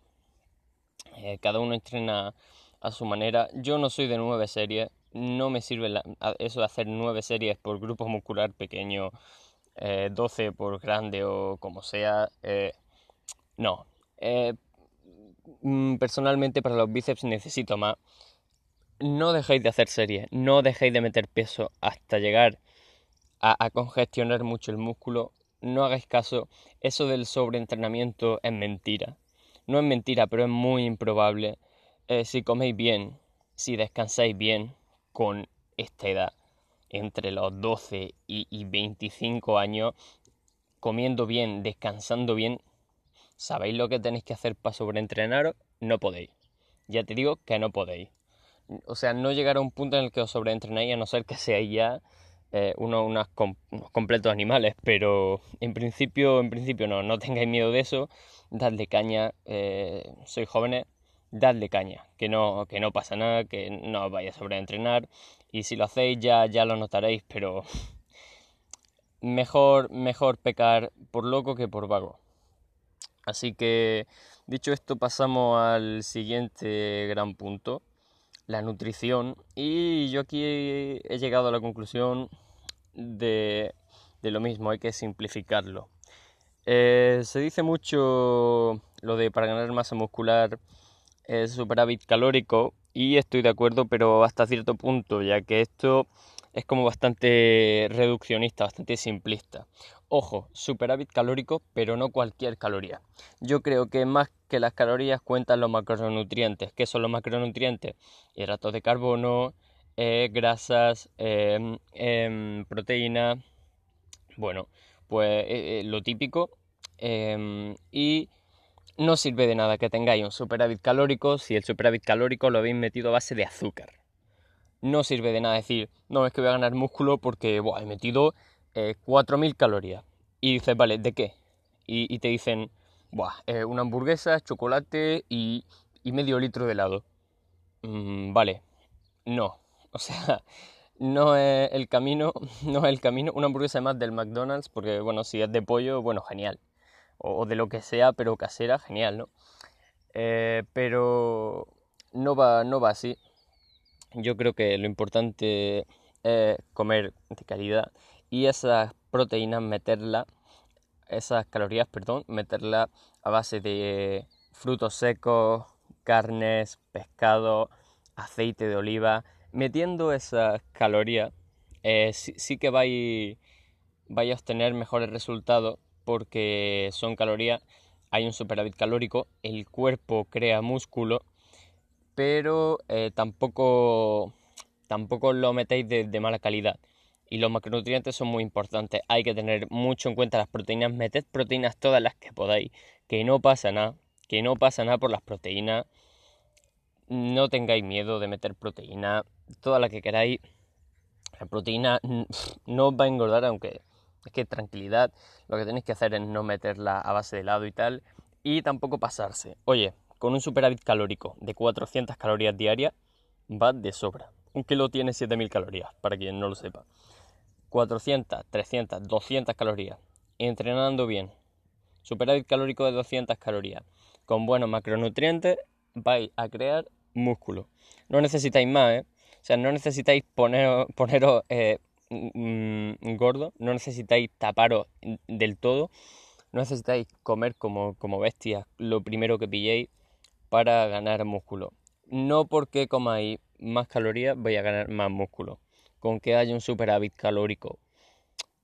eh, 1.18 1.38
cada 1.42 1.60
uno 1.60 1.74
entrena 1.74 2.34
a 2.82 2.92
su 2.92 3.06
manera. 3.06 3.50
Yo 3.54 3.78
no 3.78 3.90
soy 3.90 4.08
de 4.08 4.18
nueve 4.18 4.48
series, 4.48 4.90
no 5.14 5.50
me 5.50 5.62
sirve 5.62 5.94
eso 6.40 6.60
de 6.60 6.66
hacer 6.66 6.88
nueve 6.88 7.22
series 7.22 7.58
por 7.58 7.80
grupo 7.80 8.08
muscular 8.08 8.54
pequeño, 8.54 9.12
eh, 9.78 10.10
12 10.12 10.52
por 10.52 10.80
grande 10.80 11.24
o 11.24 11.58
como 11.58 11.82
sea. 11.82 12.30
Eh, 12.44 12.74
no. 13.58 13.86
Eh, 14.18 14.54
mm, 15.62 15.98
personalmente 15.98 16.62
para 16.62 16.76
los 16.76 16.92
bíceps 16.92 17.24
necesito 17.24 17.78
más. 17.78 17.96
No 19.00 19.34
dejéis 19.34 19.64
de 19.64 19.70
hacer 19.70 19.88
series, 19.88 20.28
no 20.32 20.62
dejéis 20.62 20.94
de 20.94 21.02
meter 21.02 21.28
peso 21.28 21.72
hasta 21.82 22.20
llegar 22.20 22.60
a, 23.40 23.56
a 23.64 23.70
congestionar 23.70 24.44
mucho 24.44 24.72
el 24.72 24.78
músculo. 24.78 25.32
No 25.62 25.86
hagáis 25.86 26.08
caso, 26.08 26.50
eso 26.82 27.08
del 27.08 27.26
sobreentrenamiento 27.26 28.40
es 28.44 28.52
mentira. 28.54 29.18
No 29.68 29.80
es 29.80 29.84
mentira, 29.84 30.28
pero 30.28 30.44
es 30.44 30.50
muy 30.50 30.86
improbable. 30.86 31.58
Eh, 32.08 32.24
si 32.26 32.44
coméis 32.44 32.76
bien, 32.76 33.18
si 33.56 33.76
descansáis 33.76 34.38
bien 34.38 34.76
con 35.12 35.48
esta 35.76 36.08
edad, 36.08 36.34
entre 36.90 37.32
los 37.32 37.60
12 37.62 38.14
y, 38.28 38.66
25 38.66 39.58
años, 39.58 39.94
comiendo 40.80 41.26
bien, 41.26 41.64
descansando 41.64 42.36
bien, 42.36 42.60
¿sabéis 43.38 43.76
lo 43.76 43.90
que 43.90 44.00
tenéis 44.00 44.24
que 44.24 44.34
hacer 44.34 44.56
para 44.56 44.74
sobreentrenaros? 44.74 45.56
No 45.80 45.98
podéis. 45.98 46.30
Ya 46.88 47.04
te 47.04 47.16
digo 47.16 47.38
que 47.38 47.58
no 47.58 47.72
podéis. 47.72 48.10
O 48.86 48.96
sea, 48.96 49.14
no 49.14 49.32
llegar 49.32 49.58
a 49.58 49.62
un 49.62 49.72
punto 49.72 49.98
en 49.98 50.06
el 50.06 50.12
que 50.12 50.22
os 50.22 50.32
sobreentrenáis 50.32 50.94
a 50.94 50.98
no 50.98 51.08
ser 51.08 51.26
que 51.26 51.36
seáis 51.36 51.72
ya 51.72 52.02
eh, 52.58 52.74
unos, 52.78 53.28
completos 53.92 54.32
animales, 54.32 54.76
pero 54.82 55.42
en 55.60 55.74
principio, 55.74 56.40
en 56.40 56.50
principio 56.50 56.88
no, 56.88 57.04
no 57.04 57.20
tengáis 57.20 57.50
miedo 57.50 57.70
de 57.70 57.82
eso, 57.82 58.08
dadle 58.50 58.88
caña, 58.88 59.34
eh, 59.44 60.10
sois 60.26 60.48
jóvenes, 60.48 60.86
dadle 61.32 61.68
caña, 61.68 62.06
que 62.18 62.30
no, 62.30 62.66
que 62.70 62.80
no 62.80 62.94
pasa 62.94 63.18
nada, 63.18 63.44
que 63.44 63.70
no 63.70 64.06
os 64.06 64.12
vayáis 64.12 64.38
a 64.38 64.40
sobreentrenar 64.40 65.10
y 65.52 65.64
si 65.64 65.76
lo 65.76 65.84
hacéis 65.84 66.18
ya, 66.22 66.46
ya 66.46 66.64
lo 66.64 66.78
notaréis, 66.78 67.24
pero 67.28 67.64
mejor, 69.20 69.92
mejor 69.92 70.38
pecar 70.38 70.94
por 71.12 71.26
loco 71.26 71.56
que 71.56 71.68
por 71.68 71.90
vago. 71.90 72.20
Así 73.26 73.54
que, 73.54 74.08
dicho 74.48 74.72
esto, 74.72 74.96
pasamos 74.96 75.60
al 75.60 76.04
siguiente 76.04 77.08
gran 77.10 77.36
punto, 77.36 77.82
la 78.48 78.62
nutrición. 78.62 79.36
Y 79.56 80.10
yo 80.10 80.22
aquí 80.22 80.42
he 80.42 81.18
llegado 81.20 81.50
a 81.50 81.52
la 81.52 81.60
conclusión 81.60 82.30
de, 82.96 83.74
de 84.22 84.32
lo 84.32 84.40
mismo, 84.40 84.70
hay 84.70 84.80
que 84.80 84.92
simplificarlo. 84.92 85.90
Eh, 86.66 87.22
se 87.24 87.40
dice 87.40 87.62
mucho 87.62 88.82
lo 89.02 89.18
de 89.18 89.30
para 89.30 89.46
ganar 89.46 89.72
masa 89.72 89.94
muscular 89.94 90.60
es 91.28 91.52
superávit 91.54 92.06
calórico 92.06 92.74
y 92.94 93.18
estoy 93.18 93.42
de 93.42 93.50
acuerdo, 93.50 93.86
pero 93.86 94.24
hasta 94.24 94.48
cierto 94.48 94.75
punto, 94.75 95.22
ya 95.22 95.42
que 95.42 95.62
esto 95.62 96.08
es 96.54 96.66
como 96.66 96.86
bastante 96.86 97.88
reduccionista, 97.92 98.64
bastante 98.64 98.96
simplista. 98.96 99.68
Ojo, 100.08 100.48
superávit 100.54 101.12
calórico, 101.12 101.62
pero 101.74 101.98
no 101.98 102.10
cualquier 102.10 102.58
caloría. 102.58 103.02
Yo 103.42 103.62
creo 103.62 103.88
que 103.88 104.06
más 104.06 104.30
que 104.48 104.60
las 104.60 104.74
calorías 104.74 105.20
cuentan 105.22 105.60
los 105.60 105.70
macronutrientes. 105.70 106.72
¿Qué 106.74 106.86
son 106.86 107.02
los 107.02 107.12
macronutrientes? 107.12 107.96
Hidratos 108.36 108.72
de 108.72 108.82
carbono, 108.82 109.54
eh, 109.98 110.30
grasas, 110.32 111.10
eh, 111.18 111.78
em, 111.94 112.66
proteína, 112.66 113.38
bueno, 114.38 114.68
pues 115.08 115.46
eh, 115.48 115.84
lo 115.86 116.02
típico. 116.02 116.50
Em, 116.98 117.75
y 117.92 118.30
no 118.98 119.18
sirve 119.18 119.48
de 119.48 119.56
nada 119.56 119.78
que 119.78 119.90
tengáis 119.90 120.24
un 120.24 120.32
superávit 120.32 120.82
calórico 120.82 121.38
si 121.38 121.56
el 121.56 121.64
superávit 121.64 122.04
calórico 122.04 122.50
lo 122.50 122.60
habéis 122.60 122.75
metido 122.75 123.10
a 123.10 123.14
base 123.14 123.36
de 123.36 123.44
azúcar. 123.44 123.90
No 124.82 125.04
sirve 125.04 125.32
de 125.32 125.42
nada 125.42 125.56
decir, 125.56 125.90
no, 126.10 126.25
es 126.25 126.34
que 126.34 126.42
voy 126.42 126.50
a 126.50 126.54
ganar 126.54 126.74
músculo 126.74 127.18
porque 127.18 127.58
he 127.58 127.86
metido 127.86 128.34
4.000 128.74 129.52
eh, 129.52 129.56
calorías. 129.56 130.04
Y 130.42 130.54
dices, 130.54 130.78
vale, 130.78 130.98
¿de 130.98 131.14
qué? 131.14 131.34
Y, 131.88 132.20
te 132.20 132.28
dicen, 132.30 132.70
Buah, 133.12 133.34
eh, 133.48 133.66
una 133.66 133.82
hamburguesa, 133.82 134.40
chocolate 134.42 135.24
y, 135.30 135.64
medio 136.04 136.40
litro 136.40 136.66
de 136.66 136.74
helado. 136.74 137.04
Mm, 137.82 138.34
vale, 138.34 138.62
no. 139.25 139.58
O 139.96 140.00
sea, 140.00 140.44
no 141.00 141.38
es 141.38 141.72
el 141.72 141.88
camino, 141.88 142.34
no 142.64 142.80
es 142.80 142.86
el 142.86 143.00
camino. 143.00 143.32
Una 143.34 143.48
hamburguesa 143.48 143.80
más 143.80 143.98
del 143.98 144.12
McDonald's, 144.12 144.68
porque 144.68 145.00
bueno, 145.00 145.24
si 145.24 145.42
es 145.42 145.52
de 145.52 145.62
pollo, 145.62 146.02
bueno, 146.02 146.22
genial 146.22 146.60
o, 147.18 147.46
de 147.46 147.56
lo 147.56 147.70
que 147.70 147.82
sea, 147.82 148.12
pero 148.12 148.36
casera, 148.36 148.78
genial, 148.78 149.18
¿no? 149.18 149.30
Eh, 150.14 150.64
pero 150.74 151.68
no 152.12 152.36
va, 152.36 152.66
no 152.66 152.82
va 152.82 152.90
así. 152.90 153.18
Yo 154.14 154.36
creo 154.36 154.54
que 154.54 154.78
lo 154.78 154.86
importante 154.86 155.88
es 156.24 156.58
comer 156.74 157.14
de 157.30 157.46
calidad 157.46 157.92
y 158.30 158.48
esas 158.48 158.94
proteínas 159.12 159.62
meterlas, 159.62 160.25
esas 161.08 161.46
calorías, 161.46 161.88
perdón, 161.88 162.25
meterlas 162.28 162.90
a 163.24 163.30
base 163.30 163.62
de 163.62 164.28
frutos 164.52 164.96
secos, 164.96 165.66
carnes, 166.04 166.80
pescado, 166.92 167.70
aceite 168.16 168.68
de 168.68 168.75
oliva. 168.75 169.24
Metiendo 169.56 170.12
esas 170.12 170.62
calorías, 170.74 171.32
eh, 171.82 172.12
sí, 172.12 172.58
que 172.58 172.70
vais, 172.70 173.38
a 174.10 174.34
obtener 174.34 174.74
mejores 174.74 175.10
resultados 175.10 175.80
porque 176.04 176.90
son 176.92 177.16
calorías, 177.16 177.62
hay 178.12 178.26
un 178.26 178.34
superávit 178.34 178.76
calórico, 178.76 179.28
el 179.44 179.66
cuerpo 179.70 180.26
crea 180.26 180.62
músculo, 180.62 181.22
pero 182.16 182.80
eh, 182.90 183.12
tampoco, 183.16 184.34
tampoco 184.88 185.32
lo 185.32 185.54
metéis 185.54 185.88
de, 185.88 186.20
mala 186.20 186.40
calidad. 186.40 186.78
Y 187.30 187.38
los 187.38 187.50
macronutrientes 187.50 188.14
son 188.14 188.28
muy 188.28 188.44
importantes, 188.44 189.04
hay 189.08 189.24
que 189.24 189.34
tener 189.34 189.72
mucho 189.72 190.10
en 190.10 190.16
cuenta 190.16 190.38
las 190.38 190.50
proteínas, 190.50 190.92
meted 190.92 191.24
proteínas 191.32 191.78
todas 191.78 192.02
las 192.02 192.16
que 192.16 192.34
podáis, 192.34 192.72
que 193.08 193.24
no 193.24 193.40
pasa 193.40 193.72
nada, 193.72 193.96
que 194.28 194.42
no 194.42 194.58
pasa 194.58 194.84
nada 194.84 194.98
por 194.98 195.12
las 195.12 195.22
proteínas, 195.22 195.86
no 197.08 197.48
tengáis 197.48 197.86
miedo 197.86 198.20
de 198.20 198.28
meter 198.28 198.54
proteína, 198.54 199.24
toda 199.62 199.80
la 199.80 199.90
que 199.90 200.02
queráis. 200.02 200.40
La 201.40 201.46
proteína 201.46 202.00
no 202.66 202.88
os 202.88 202.94
va 202.94 203.06
a 203.06 203.08
engordar, 203.08 203.46
aunque 203.46 203.82
es 204.25 204.32
que 204.32 204.46
tranquilidad, 204.46 205.12
lo 205.48 205.58
que 205.58 205.66
tenéis 205.66 205.86
que 205.86 205.92
hacer 205.92 206.14
es 206.14 206.22
no 206.22 206.44
meterla 206.44 207.00
a 207.00 207.14
base 207.14 207.36
de 207.36 207.42
helado 207.42 207.66
y 207.66 207.72
tal, 207.72 208.04
y 208.44 208.62
tampoco 208.62 208.98
pasarse. 208.98 209.58
Oye, 209.66 209.94
con 210.18 210.34
un 210.34 210.42
superávit 210.42 210.84
calórico 210.84 211.36
de 211.42 211.54
400 211.54 212.18
calorías 212.18 212.56
diarias, 212.58 212.94
va 213.50 213.74
de 213.74 213.92
sobra. 213.92 214.32
Un 214.54 214.64
kilo 214.64 214.90
tiene 214.90 215.14
7000 215.14 215.50
calorías, 215.50 215.90
para 216.02 216.18
quien 216.18 216.40
no 216.40 216.48
lo 216.48 216.56
sepa. 216.56 216.86
400, 217.70 218.46
300, 218.50 219.04
200 219.08 219.56
calorías. 219.56 220.00
Entrenando 220.38 221.08
bien. 221.08 221.32
Superávit 222.02 222.48
calórico 222.48 222.86
de 222.86 222.92
200 222.94 223.38
calorías. 223.38 223.84
Con 224.25 224.46
buenos 224.46 224.70
macronutrientes 224.70 225.58
vais 225.94 226.32
a 226.36 226.48
crear 226.50 226.88
músculo. 227.14 227.68
No 228.08 228.22
necesitáis 228.22 228.68
más, 228.68 228.92
¿eh? 228.92 229.06
O 229.42 229.46
sea, 229.46 229.58
no 229.58 229.72
necesitáis 229.72 230.24
poner, 230.36 230.88
poneros 230.96 231.44
eh, 231.50 231.77
Mm, 232.10 233.15
gordo, 233.18 233.54
no 233.58 233.74
necesitáis 233.74 234.30
taparos 234.38 234.88
del 235.27 235.58
todo, 235.58 235.89
no 236.51 236.62
necesitáis 236.62 237.08
comer 237.24 237.56
como, 237.56 237.96
como 237.96 238.20
bestias 238.20 238.65
lo 238.77 239.01
primero 239.01 239.39
que 239.39 239.48
pilléis 239.48 239.89
para 240.50 240.88
ganar 240.88 241.25
músculo. 241.25 241.74
no 242.08 242.46
porque 242.46 242.88
comáis 242.88 243.39
más 243.60 243.88
calorías 243.88 244.36
vais 244.38 244.58
a 244.60 244.62
ganar 244.62 244.89
más 244.89 245.10
músculo. 245.12 245.60
Con 246.00 246.20
que 246.20 246.36
haya 246.36 246.54
un 246.54 246.62
superávit 246.62 247.13
calórico 247.15 247.80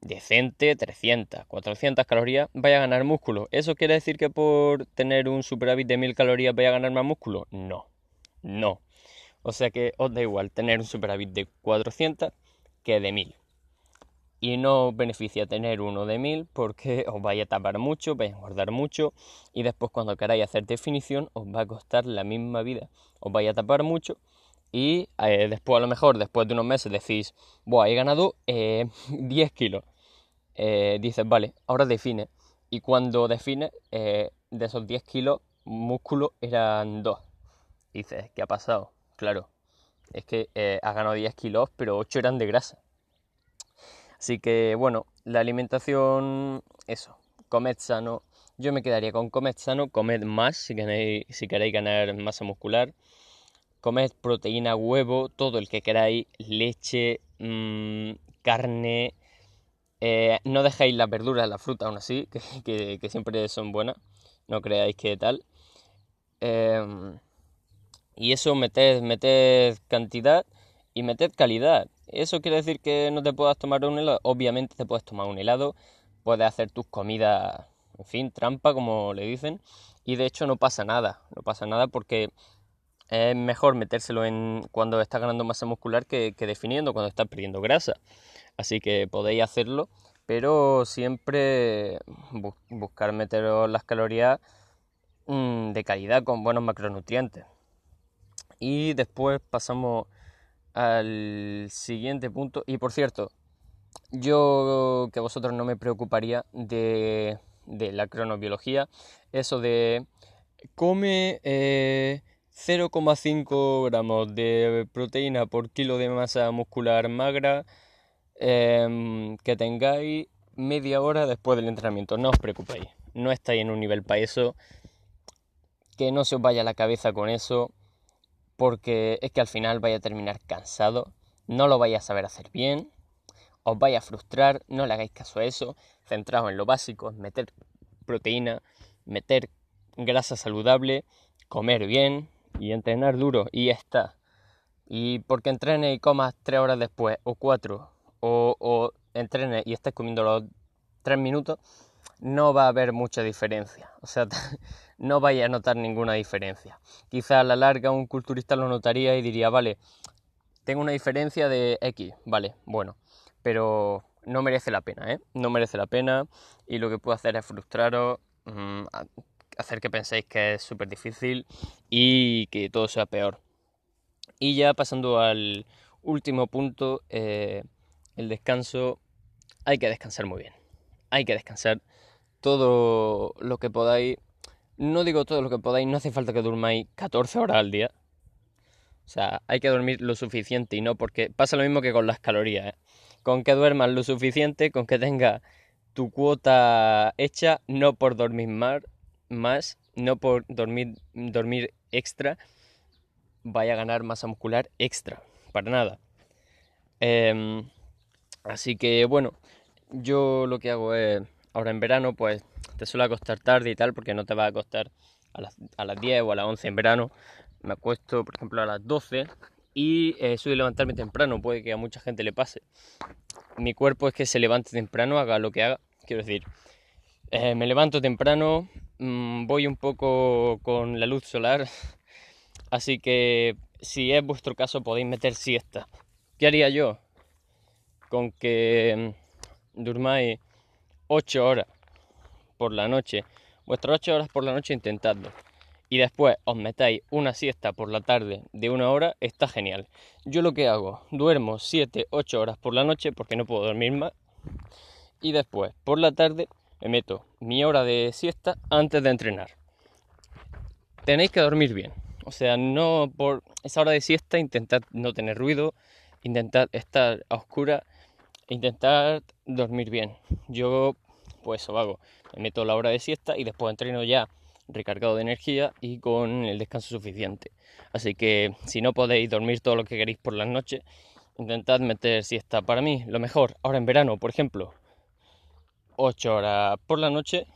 decente, 0.01 0.75
300, 0.75 1.45
400 1.47 2.05
calorías, 2.05 2.49
vaya 2.53 2.77
a 2.77 2.81
ganar 2.81 3.03
músculo. 3.03 3.47
¿Eso 3.51 3.75
quiere 3.75 3.95
decir 3.95 4.17
que 4.17 4.29
por 4.29 4.85
tener 4.87 5.29
un 5.29 5.43
superávit 5.43 5.87
de 5.87 5.97
1000 5.97 6.15
calorías 6.15 6.55
vaya 6.55 6.69
a 6.69 6.73
ganar 6.73 6.91
más 6.91 7.05
músculo? 7.05 7.47
No, 7.51 7.87
no. 8.43 8.81
O 9.43 9.51
sea 9.51 9.71
que 9.71 9.93
os 9.97 10.13
da 10.13 10.21
igual 10.21 10.51
tener 10.51 10.79
un 10.79 10.85
superávit 10.85 11.29
de 11.31 11.47
400 11.61 12.33
que 12.83 12.99
de 12.99 13.11
1000. 13.11 13.35
Y 14.39 14.57
no 14.57 14.87
os 14.87 14.95
beneficia 14.95 15.45
tener 15.45 15.81
uno 15.81 16.05
de 16.05 16.17
1000 16.19 16.47
porque 16.53 17.05
os 17.13 17.21
vaya 17.21 17.43
a 17.43 17.45
tapar 17.47 17.77
mucho, 17.77 18.15
vais 18.15 18.33
a 18.33 18.35
engordar 18.35 18.71
mucho 18.71 19.13
y 19.53 19.63
después 19.63 19.91
cuando 19.91 20.17
queráis 20.17 20.43
hacer 20.43 20.65
definición 20.65 21.29
os 21.33 21.45
va 21.47 21.61
a 21.61 21.65
costar 21.65 22.05
la 22.05 22.23
misma 22.23 22.63
vida. 22.63 22.89
Os 23.19 23.31
vaya 23.31 23.51
a 23.51 23.53
tapar 23.53 23.83
mucho 23.83 24.17
y 24.71 25.09
eh, 25.17 25.47
después 25.49 25.77
a 25.77 25.81
lo 25.81 25.87
mejor 25.87 26.17
después 26.17 26.47
de 26.47 26.53
unos 26.53 26.65
meses 26.65 26.91
decís, 26.91 27.33
Buah, 27.65 27.89
he 27.89 27.95
ganado 27.95 28.35
10 28.47 28.89
eh, 29.07 29.51
kilos 29.55 29.83
eh, 30.55 30.99
dices, 31.01 31.27
vale, 31.27 31.53
ahora 31.67 31.85
define. 31.85 32.29
Y 32.69 32.81
cuando 32.81 33.27
define, 33.27 33.71
de 33.91 34.31
esos 34.65 34.87
10 34.87 35.03
kilos, 35.03 35.41
músculo 35.65 36.33
eran 36.41 37.03
2. 37.03 37.19
Dices, 37.93 38.31
¿qué 38.35 38.41
ha 38.41 38.47
pasado? 38.47 38.91
Claro, 39.21 39.49
es 40.13 40.25
que 40.25 40.49
eh, 40.55 40.79
has 40.81 40.95
ganado 40.95 41.13
10 41.13 41.35
kilos, 41.35 41.69
pero 41.75 41.95
8 41.95 42.17
eran 42.17 42.39
de 42.39 42.47
grasa. 42.47 42.79
Así 44.17 44.39
que, 44.39 44.73
bueno, 44.73 45.05
la 45.25 45.41
alimentación, 45.41 46.63
eso, 46.87 47.15
comed 47.47 47.75
sano. 47.77 48.23
Yo 48.57 48.73
me 48.73 48.81
quedaría 48.81 49.11
con 49.11 49.29
comed 49.29 49.53
sano, 49.57 49.89
comed 49.89 50.23
más 50.23 50.57
si 50.57 50.73
queréis, 50.73 51.27
si 51.29 51.47
queréis 51.47 51.71
ganar 51.71 52.11
masa 52.15 52.45
muscular. 52.45 52.95
Comed 53.79 54.09
proteína, 54.21 54.75
huevo, 54.75 55.29
todo 55.29 55.59
el 55.59 55.69
que 55.69 55.83
queráis, 55.83 56.25
leche, 56.39 57.21
mmm, 57.37 58.13
carne, 58.41 59.13
eh, 59.99 60.39
no 60.45 60.63
dejéis 60.63 60.95
las 60.95 61.11
verduras, 61.11 61.47
la 61.47 61.59
fruta 61.59 61.85
aún 61.85 61.97
así, 61.97 62.27
que, 62.65 62.99
siempre 63.07 63.47
son 63.49 63.71
buenas. 63.71 63.97
No 64.47 64.61
creáis 64.61 64.95
que 64.95 65.15
tal. 65.15 65.45
Em, 66.39 67.19
y 68.15 68.33
eso 68.33 68.55
meted, 68.55 69.01
meted 69.01 69.77
cantidad 69.87 70.45
y 70.93 71.03
meted 71.03 71.31
calidad. 71.35 71.87
¿Eso 72.07 72.41
quiere 72.41 72.57
decir 72.57 72.79
que 72.79 73.09
no 73.11 73.23
te 73.23 73.33
puedas 73.33 73.57
tomar 73.57 73.85
un 73.85 73.97
helado? 73.99 74.19
Obviamente 74.23 74.75
te 74.75 74.85
puedes 74.85 75.03
tomar 75.03 75.27
un 75.27 75.37
helado, 75.37 75.75
puedes 76.23 76.45
hacer 76.45 76.69
tus 76.71 76.85
comidas, 76.87 77.65
en 77.97 78.05
fin, 78.05 78.31
trampa, 78.31 78.73
como 78.73 79.13
le 79.13 79.25
dicen. 79.25 79.61
Y 80.03 80.15
de 80.15 80.25
hecho 80.25 80.47
no 80.47 80.57
pasa 80.57 80.83
nada, 80.83 81.21
no 81.35 81.43
pasa 81.43 81.65
nada 81.65 81.87
porque 81.87 82.29
es 83.09 83.35
mejor 83.35 83.75
metérselo 83.75 84.25
en 84.25 84.63
cuando 84.71 84.99
estás 85.01 85.21
ganando 85.21 85.43
masa 85.43 85.65
muscular 85.65 86.05
que, 86.05 86.33
que 86.33 86.47
definiendo 86.47 86.93
cuando 86.93 87.09
estás 87.09 87.27
perdiendo 87.27 87.61
grasa. 87.61 87.93
Así 88.57 88.79
que 88.79 89.07
podéis 89.07 89.43
hacerlo, 89.43 89.89
pero 90.25 90.85
siempre 90.85 91.99
buscar 92.69 93.11
meteros 93.13 93.69
las 93.69 93.83
calorías 93.83 94.39
mm, 95.27 95.71
de 95.73 95.83
calidad 95.83 96.23
con 96.23 96.43
buenos 96.43 96.63
macronutrientes. 96.63 97.45
Y 98.61 98.93
después 98.93 99.41
pasamos 99.49 100.07
al 100.73 101.67
siguiente 101.69 102.31
punto. 102.31 102.63
Y 102.65 102.77
por 102.77 102.93
cierto, 102.93 103.29
yo 104.11 105.09
que 105.11 105.19
vosotros 105.19 105.53
no 105.53 105.65
me 105.65 105.75
preocuparía 105.75 106.45
de, 106.53 107.39
la 107.65 108.07
cronobiología, 108.07 108.87
eso 109.33 109.59
de 109.59 110.05
come 110.75 111.41
0,5 111.43 113.87
eh, 113.87 113.89
gramos 113.89 114.33
de 114.33 114.87
proteína 114.93 115.45
por 115.45 115.69
kilo 115.69 115.97
de 115.97 116.09
masa 116.09 116.49
muscular 116.51 117.09
magra 117.09 117.65
Em, 118.43 119.37
que 119.37 119.55
tengáis 119.55 120.25
media 120.55 120.99
hora 120.99 121.27
después 121.27 121.57
del 121.57 121.67
entrenamiento. 121.67 122.17
No 122.17 122.31
os 122.31 122.39
preocupéis, 122.39 122.87
no 123.13 123.31
estáis 123.31 123.61
en 123.61 123.69
un 123.69 123.79
nivel 123.79 124.01
para 124.01 124.19
eso. 124.19 124.55
Que 125.95 126.11
no 126.11 126.25
se 126.25 126.37
os 126.37 126.41
vaya 126.41 126.63
la 126.63 126.73
cabeza 126.73 127.13
con 127.13 127.29
eso, 127.29 127.69
porque 128.61 129.17
es 129.23 129.31
que 129.31 129.41
al 129.41 129.47
final 129.47 129.79
vais 129.79 129.97
a 129.97 129.99
terminar 129.99 130.39
cansado, 130.45 131.11
no 131.47 131.67
lo 131.67 131.79
vais 131.79 131.97
a 131.97 131.99
saber 131.99 132.25
hacer 132.25 132.51
bien, 132.51 132.91
os 133.63 133.79
vais 133.79 133.97
a 133.97 134.01
frustrar, 134.01 134.61
no 134.67 134.85
le 134.85 134.93
hagáis 134.93 135.09
caso 135.09 135.39
a 135.39 135.45
eso, 135.45 135.75
centraos 136.05 136.51
en 136.51 136.57
lo 136.57 136.67
básico, 136.67 137.11
meter 137.13 137.51
proteína, 138.05 138.61
meter 139.03 139.49
grasa 139.97 140.35
saludable, 140.35 141.05
comer 141.49 141.87
bien 141.87 142.29
y 142.59 142.71
entrenar 142.71 143.17
duro 143.17 143.47
y 143.51 143.65
ya 143.65 143.73
está. 143.73 144.15
Y 144.85 145.21
porque 145.25 145.49
entrene 145.49 145.93
y 145.93 145.99
comas 145.99 146.35
tres 146.43 146.59
horas 146.59 146.77
después 146.77 147.17
o 147.23 147.33
cuatro 147.33 147.89
o, 148.19 148.55
o 148.59 148.91
y 149.65 149.73
estés 149.73 149.93
comiendo 149.95 150.21
los 150.21 150.43
tres 151.01 151.17
minutos, 151.17 151.57
no 152.21 152.53
va 152.53 152.65
a 152.65 152.69
haber 152.69 152.93
mucha 152.93 153.23
diferencia. 153.23 153.91
O 154.01 154.07
sea, 154.07 154.27
no 154.97 155.19
vaya 155.19 155.45
a 155.45 155.49
notar 155.49 155.75
ninguna 155.75 156.13
diferencia. 156.13 156.79
Quizá 157.09 157.41
a 157.41 157.43
la 157.43 157.55
larga 157.55 157.91
un 157.91 158.07
culturista 158.07 158.55
lo 158.55 158.69
notaría 158.69 159.17
y 159.17 159.21
diría, 159.21 159.49
vale, 159.49 159.77
tengo 160.63 160.81
una 160.81 160.91
diferencia 160.93 161.49
de 161.49 161.77
X, 161.81 162.13
vale, 162.25 162.55
bueno, 162.65 162.95
pero 163.41 164.05
no 164.25 164.43
merece 164.43 164.71
la 164.71 164.81
pena, 164.81 165.11
¿eh? 165.11 165.19
No 165.33 165.49
merece 165.49 165.77
la 165.77 165.87
pena 165.87 166.27
y 166.67 166.77
lo 166.77 166.89
que 166.89 166.99
puedo 166.99 167.15
hacer 167.15 167.35
es 167.35 167.45
frustraros, 167.45 168.19
mm, 168.45 168.83
hacer 169.57 169.81
que 169.81 169.89
penséis 169.89 170.25
que 170.25 170.53
es 170.53 170.63
súper 170.63 170.87
difícil 170.87 171.45
y 171.89 172.47
que 172.47 172.69
todo 172.69 172.87
sea 172.87 173.07
peor. 173.07 173.39
Y 174.39 174.55
ya 174.55 174.73
pasando 174.73 175.19
al 175.19 175.65
último 176.03 176.47
punto, 176.47 177.01
eh, 177.09 177.63
el 178.15 178.29
descanso, 178.29 178.99
hay 179.65 179.77
que 179.79 179.89
descansar 179.89 180.25
muy 180.27 180.41
bien. 180.41 180.53
Hay 181.09 181.25
que 181.25 181.33
descansar 181.33 181.81
todo 182.41 183.35
lo 183.39 183.57
que 183.57 183.69
podáis. 183.69 184.17
No 184.77 185.03
digo 185.03 185.25
todo 185.25 185.41
lo 185.41 185.49
que 185.49 185.59
podáis, 185.59 185.87
no 185.87 185.97
hace 185.97 186.11
falta 186.11 186.33
que 186.33 186.41
durmáis 186.41 186.87
14 186.95 187.39
horas 187.39 187.57
al 187.57 187.71
día. 187.71 187.91
O 189.05 189.09
sea, 189.09 189.41
hay 189.47 189.59
que 189.59 189.69
dormir 189.69 190.01
lo 190.01 190.15
suficiente 190.15 190.75
y 190.75 190.81
no 190.81 190.95
porque 190.95 191.29
pasa 191.29 191.57
lo 191.57 191.63
mismo 191.63 191.81
que 191.81 191.93
con 191.93 192.07
las 192.07 192.19
calorías. 192.19 192.67
¿eh? 192.67 192.75
Con 193.23 193.43
que 193.43 193.53
duermas 193.53 193.89
lo 193.91 194.03
suficiente, 194.03 194.71
con 194.71 194.87
que 194.87 194.99
tengas 194.99 195.41
tu 195.93 196.09
cuota 196.09 197.13
hecha, 197.17 197.61
no 197.67 197.93
por 197.93 198.15
dormir 198.15 198.47
más, 198.47 198.83
más 199.29 199.77
no 199.95 200.15
por 200.15 200.45
dormir, 200.47 200.95
dormir 201.13 201.73
extra, 201.91 202.37
vaya 203.43 203.73
a 203.73 203.77
ganar 203.77 204.03
masa 204.03 204.27
muscular 204.27 204.69
extra. 204.79 205.21
Para 205.51 205.69
nada. 205.69 205.99
Eh, 207.01 207.63
Así 208.43 208.75
que 208.75 209.05
bueno, 209.05 209.33
yo 209.91 210.45
lo 210.47 210.59
que 210.59 210.71
hago 210.71 210.95
es, 210.95 211.21
ahora 211.53 211.71
en 211.71 211.79
verano, 211.79 212.13
pues 212.13 212.43
te 212.77 212.85
suele 212.85 213.05
acostar 213.05 213.39
tarde 213.39 213.71
y 213.71 213.75
tal, 213.75 213.93
porque 213.93 214.13
no 214.13 214.25
te 214.25 214.33
va 214.33 214.45
a 214.45 214.47
acostar 214.47 214.91
a 215.33 215.41
las, 215.41 215.55
a 215.77 215.85
las 215.85 215.99
10 215.99 216.23
o 216.23 216.31
a 216.31 216.35
las 216.35 216.45
11 216.45 216.67
en 216.67 216.75
verano. 216.75 217.11
Me 217.61 217.73
acuesto, 217.73 218.23
por 218.25 218.35
ejemplo, 218.35 218.61
a 218.61 218.65
las 218.65 218.85
12 218.85 219.27
y 219.73 220.15
eh, 220.19 220.37
levantarme 220.43 220.93
temprano, 220.93 221.41
puede 221.41 221.63
que 221.63 221.73
a 221.73 221.77
mucha 221.77 221.99
gente 221.99 222.23
le 222.23 222.33
pase. 222.33 222.61
Mi 223.57 223.73
cuerpo 223.73 224.07
es 224.07 224.13
que 224.13 224.25
se 224.25 224.39
levante 224.39 224.71
temprano, 224.71 225.19
haga 225.19 225.39
lo 225.39 225.51
que 225.51 225.63
haga. 225.63 225.79
Quiero 226.05 226.23
decir, 226.23 226.43
eh, 227.31 227.55
me 227.55 227.67
levanto 227.67 228.01
temprano, 228.01 228.67
mm, 228.99 229.45
voy 229.47 229.67
un 229.67 229.77
poco 229.77 230.59
con 230.63 230.99
la 230.99 231.05
luz 231.05 231.25
solar, 231.25 231.67
así 232.71 232.99
que 232.99 233.55
si 233.79 234.11
es 234.11 234.23
vuestro 234.23 234.55
caso 234.55 234.81
podéis 234.81 235.07
meter 235.07 235.35
siesta. 235.35 235.87
¿Qué 236.37 236.47
haría 236.47 236.69
yo? 236.69 236.99
con 238.11 238.33
que 238.33 239.15
mm, 239.73 239.83
durmáis 239.83 240.37
8 241.13 241.45
horas 241.45 241.67
por 242.57 242.71
la 242.71 242.87
noche, 242.87 243.25
vuestras 243.65 243.95
8 243.95 244.15
horas 244.15 244.29
por 244.29 244.45
la 244.45 244.53
noche 244.53 244.73
intentadlo. 244.73 245.29
Y 245.89 245.97
después 245.97 246.37
os 246.45 246.55
metáis 246.55 247.01
una 247.09 247.33
siesta 247.33 247.73
por 247.73 247.89
la 247.89 247.99
tarde 247.99 248.43
de 248.53 248.69
una 248.69 248.89
hora, 248.89 249.17
está 249.19 249.49
genial. 249.49 249.89
Yo 250.23 250.41
lo 250.41 250.53
que 250.53 250.69
hago, 250.69 251.01
duermo 251.11 251.59
7, 251.59 252.07
8 252.11 252.39
horas 252.39 252.57
por 252.57 252.73
la 252.73 252.85
noche 252.85 253.11
porque 253.11 253.35
no 253.35 253.45
puedo 253.45 253.65
dormir 253.65 253.91
más. 253.91 254.13
Y 255.21 255.33
después, 255.33 255.73
por 255.83 255.99
la 255.99 256.13
tarde, 256.13 256.47
me 256.79 256.87
meto 256.87 257.25
mi 257.41 257.65
hora 257.65 257.83
de 257.83 258.11
siesta 258.13 258.55
antes 258.69 259.03
de 259.03 259.09
entrenar. 259.09 259.49
Tenéis 261.03 261.29
que 261.29 261.41
dormir 261.41 261.73
bien. 261.73 261.91
O 262.23 262.31
sea, 262.31 262.55
no 262.55 263.11
por 263.17 263.43
esa 263.63 263.81
hora 263.81 263.91
de 263.91 263.99
siesta 263.99 264.39
intentad 264.39 264.81
no 264.91 265.13
tener 265.13 265.37
ruido, 265.37 265.73
intentad 266.23 266.69
estar 266.71 267.25
a 267.27 267.35
oscura 267.35 267.83
intentar 268.51 269.23
dormir 269.45 269.89
bien. 269.89 270.17
Yo, 270.47 270.95
pues 271.43 271.63
eso 271.63 271.77
hago. 271.77 271.99
Me 272.35 272.43
meto 272.43 272.65
la 272.65 272.75
hora 272.75 272.89
de 272.89 272.99
siesta 272.99 273.37
y 273.37 273.43
después 273.43 273.71
entreno 273.71 274.03
ya 274.03 274.27
recargado 274.67 275.15
de 275.15 275.21
energía 275.21 275.73
y 275.81 275.99
con 275.99 276.45
el 276.45 276.59
descanso 276.59 276.89
suficiente. 276.89 277.51
Así 277.93 278.13
que 278.13 278.55
si 278.65 278.81
no 278.81 278.93
podéis 278.93 279.29
dormir 279.29 279.61
todo 279.61 279.75
lo 279.75 279.85
que 279.85 279.97
queréis 279.97 280.17
por 280.17 280.33
las 280.33 280.47
noches, 280.47 280.81
intentad 281.37 281.79
meter 281.79 282.23
siesta. 282.23 282.61
Para 282.61 282.81
mí, 282.81 283.03
lo 283.07 283.19
mejor, 283.19 283.55
ahora 283.63 283.77
en 283.77 283.85
verano, 283.85 284.17
por 284.17 284.29
ejemplo, 284.29 284.73
8 285.95 286.35
horas 286.35 286.77
por 286.87 286.99
la 286.99 287.09
noche, 287.09 287.47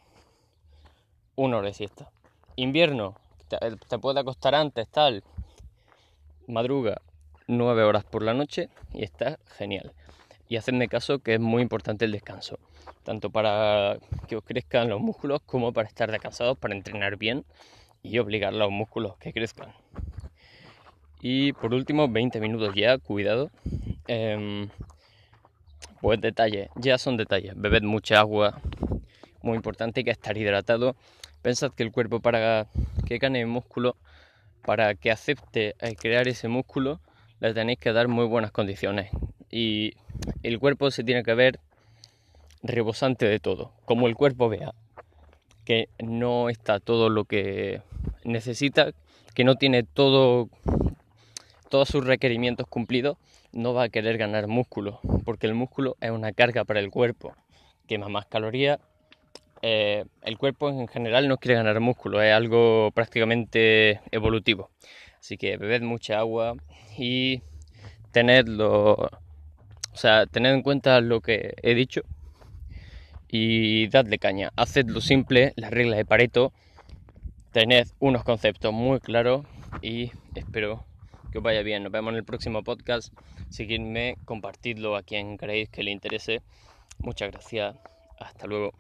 una 1.36 1.58
hora 1.58 1.68
de 1.68 1.74
siesta. 1.74 2.10
Invierno, 2.56 3.16
te, 3.50 3.58
te 3.90 4.00
puede 4.00 4.22
acostar 4.22 4.56
antes, 4.56 4.88
tal, 4.88 5.24
madruga 6.48 7.02
9 7.48 7.84
horas 7.84 8.06
por 8.06 8.24
la 8.24 8.34
noche 8.34 8.70
y 8.94 9.04
está 9.04 9.40
genial. 9.58 9.94
Y 10.48 10.58
hacedme 10.58 10.88
caso 10.88 11.20
que 11.20 11.36
es 11.36 11.40
muy 11.40 11.62
importante 11.62 12.06
el 12.06 12.12
descanso, 12.12 12.60
tanto 13.04 13.30
para 13.30 13.98
que 14.28 14.36
os 14.36 14.44
crezcan 14.44 14.90
los 14.90 15.02
músculos 15.02 15.42
como 15.46 15.74
para 15.74 15.88
estar 15.88 16.12
descansados, 16.12 16.58
para 16.58 16.76
entrenar 16.76 17.18
bien 17.18 17.46
y 18.04 18.20
obligar 18.20 18.54
a 18.54 18.58
los 18.58 18.72
músculos 18.72 19.18
que 19.18 19.34
crezcan. 19.34 19.74
Y 21.22 21.54
por 21.54 21.74
último, 21.74 22.08
20 22.08 22.40
minutos 22.40 22.76
ya, 22.76 23.00
cuidado. 23.00 23.50
Em, 24.08 24.70
pues 26.00 26.22
detalles, 26.22 26.70
ya 26.76 27.00
son 27.00 27.18
detalles. 27.18 27.54
Bebed 27.56 27.82
mucha 27.82 28.20
agua, 28.20 28.62
muy 29.42 29.56
importante 29.56 30.04
que 30.04 30.12
estar 30.12 30.38
hidratado. 30.38 30.96
Pensad 31.42 31.72
que 31.72 31.82
el 31.82 31.92
cuerpo 31.92 32.20
para 32.20 32.68
que 33.08 33.18
gane 33.18 33.44
músculo, 33.48 33.96
para 34.64 34.94
que 34.94 35.10
acepte 35.10 35.76
crear 36.00 36.28
ese 36.28 36.48
músculo, 36.48 37.00
le 37.40 37.54
tenéis 37.54 37.80
que 37.80 37.92
dar 37.92 38.08
muy 38.08 38.26
buenas 38.26 38.52
condiciones. 38.52 39.10
Y 39.50 39.94
el 40.44 40.60
cuerpo 40.60 40.92
se 40.92 41.04
tiene 41.04 41.24
que 41.24 41.34
ver 41.34 41.60
rebosante 42.64 43.26
de 43.26 43.40
todo. 43.40 43.72
Como 43.86 44.08
el 44.08 44.16
cuerpo 44.16 44.50
vea 44.50 44.74
que 45.66 45.90
no 46.04 46.50
está 46.50 46.80
todo 46.80 47.10
lo 47.10 47.26
que 47.26 47.82
necesita, 48.24 48.92
que 49.34 49.44
no 49.44 49.56
tiene 49.56 49.84
todo 49.84 50.50
todos 51.70 51.90
sus 51.90 52.06
requerimientos 52.06 52.68
cumplidos, 52.68 53.18
no 53.52 53.74
va 53.74 53.84
a 53.84 53.90
querer 53.90 54.18
ganar 54.18 54.48
músculo, 54.48 55.00
porque 55.26 55.48
el 55.48 55.56
músculo 55.56 55.98
es 56.00 56.12
una 56.12 56.32
carga 56.32 56.64
para 56.64 56.80
el 56.80 56.90
cuerpo, 56.90 57.36
quema 57.88 58.08
más 58.08 58.26
calorías. 58.28 58.80
Eh, 59.62 60.06
el 60.22 60.38
cuerpo 60.38 60.70
en 60.70 60.88
general 60.88 61.28
no 61.28 61.38
quiere 61.38 61.56
ganar 61.56 61.80
músculo, 61.80 62.22
es 62.22 62.34
algo 62.34 62.92
prácticamente 62.94 64.00
evolutivo. 64.12 64.70
Así 65.20 65.38
que 65.38 65.58
bebed 65.58 65.82
mucha 65.82 66.20
agua 66.20 66.56
y 66.98 67.42
tenedlo, 68.12 69.10
o 69.96 69.98
sea, 69.98 70.26
tened 70.26 70.54
en 70.54 70.62
cuenta 70.62 71.00
lo 71.00 71.22
que 71.22 71.56
he 71.64 71.74
dicho 71.74 72.02
y 73.30 73.88
dadle 73.88 74.20
caña. 74.20 74.52
Haced 74.58 74.90
lo 74.90 75.00
simple, 75.00 75.54
las 75.56 75.72
reglas 75.72 75.96
de 75.96 76.04
Pareto, 76.04 76.52
tened 77.54 77.88
unos 78.00 78.26
conceptos 78.26 78.74
muy 78.74 79.00
claros 79.00 79.46
y 79.82 80.12
espero 80.36 80.84
que 81.32 81.38
os 81.38 81.44
vaya 81.46 81.62
bien. 81.62 81.84
Nos 81.84 81.94
vemos 81.94 82.12
en 82.12 82.18
el 82.18 82.26
próximo 82.26 82.62
podcast. 82.62 83.14
Seguidme, 83.50 84.18
compartidlo 84.26 84.98
a 84.98 85.04
quien 85.04 85.38
creéis 85.38 85.70
que 85.70 85.84
le 85.84 85.92
interese. 85.92 86.42
Muchas 87.00 87.32
gracias. 87.32 87.78
Hasta 88.20 88.48
luego. 88.48 88.74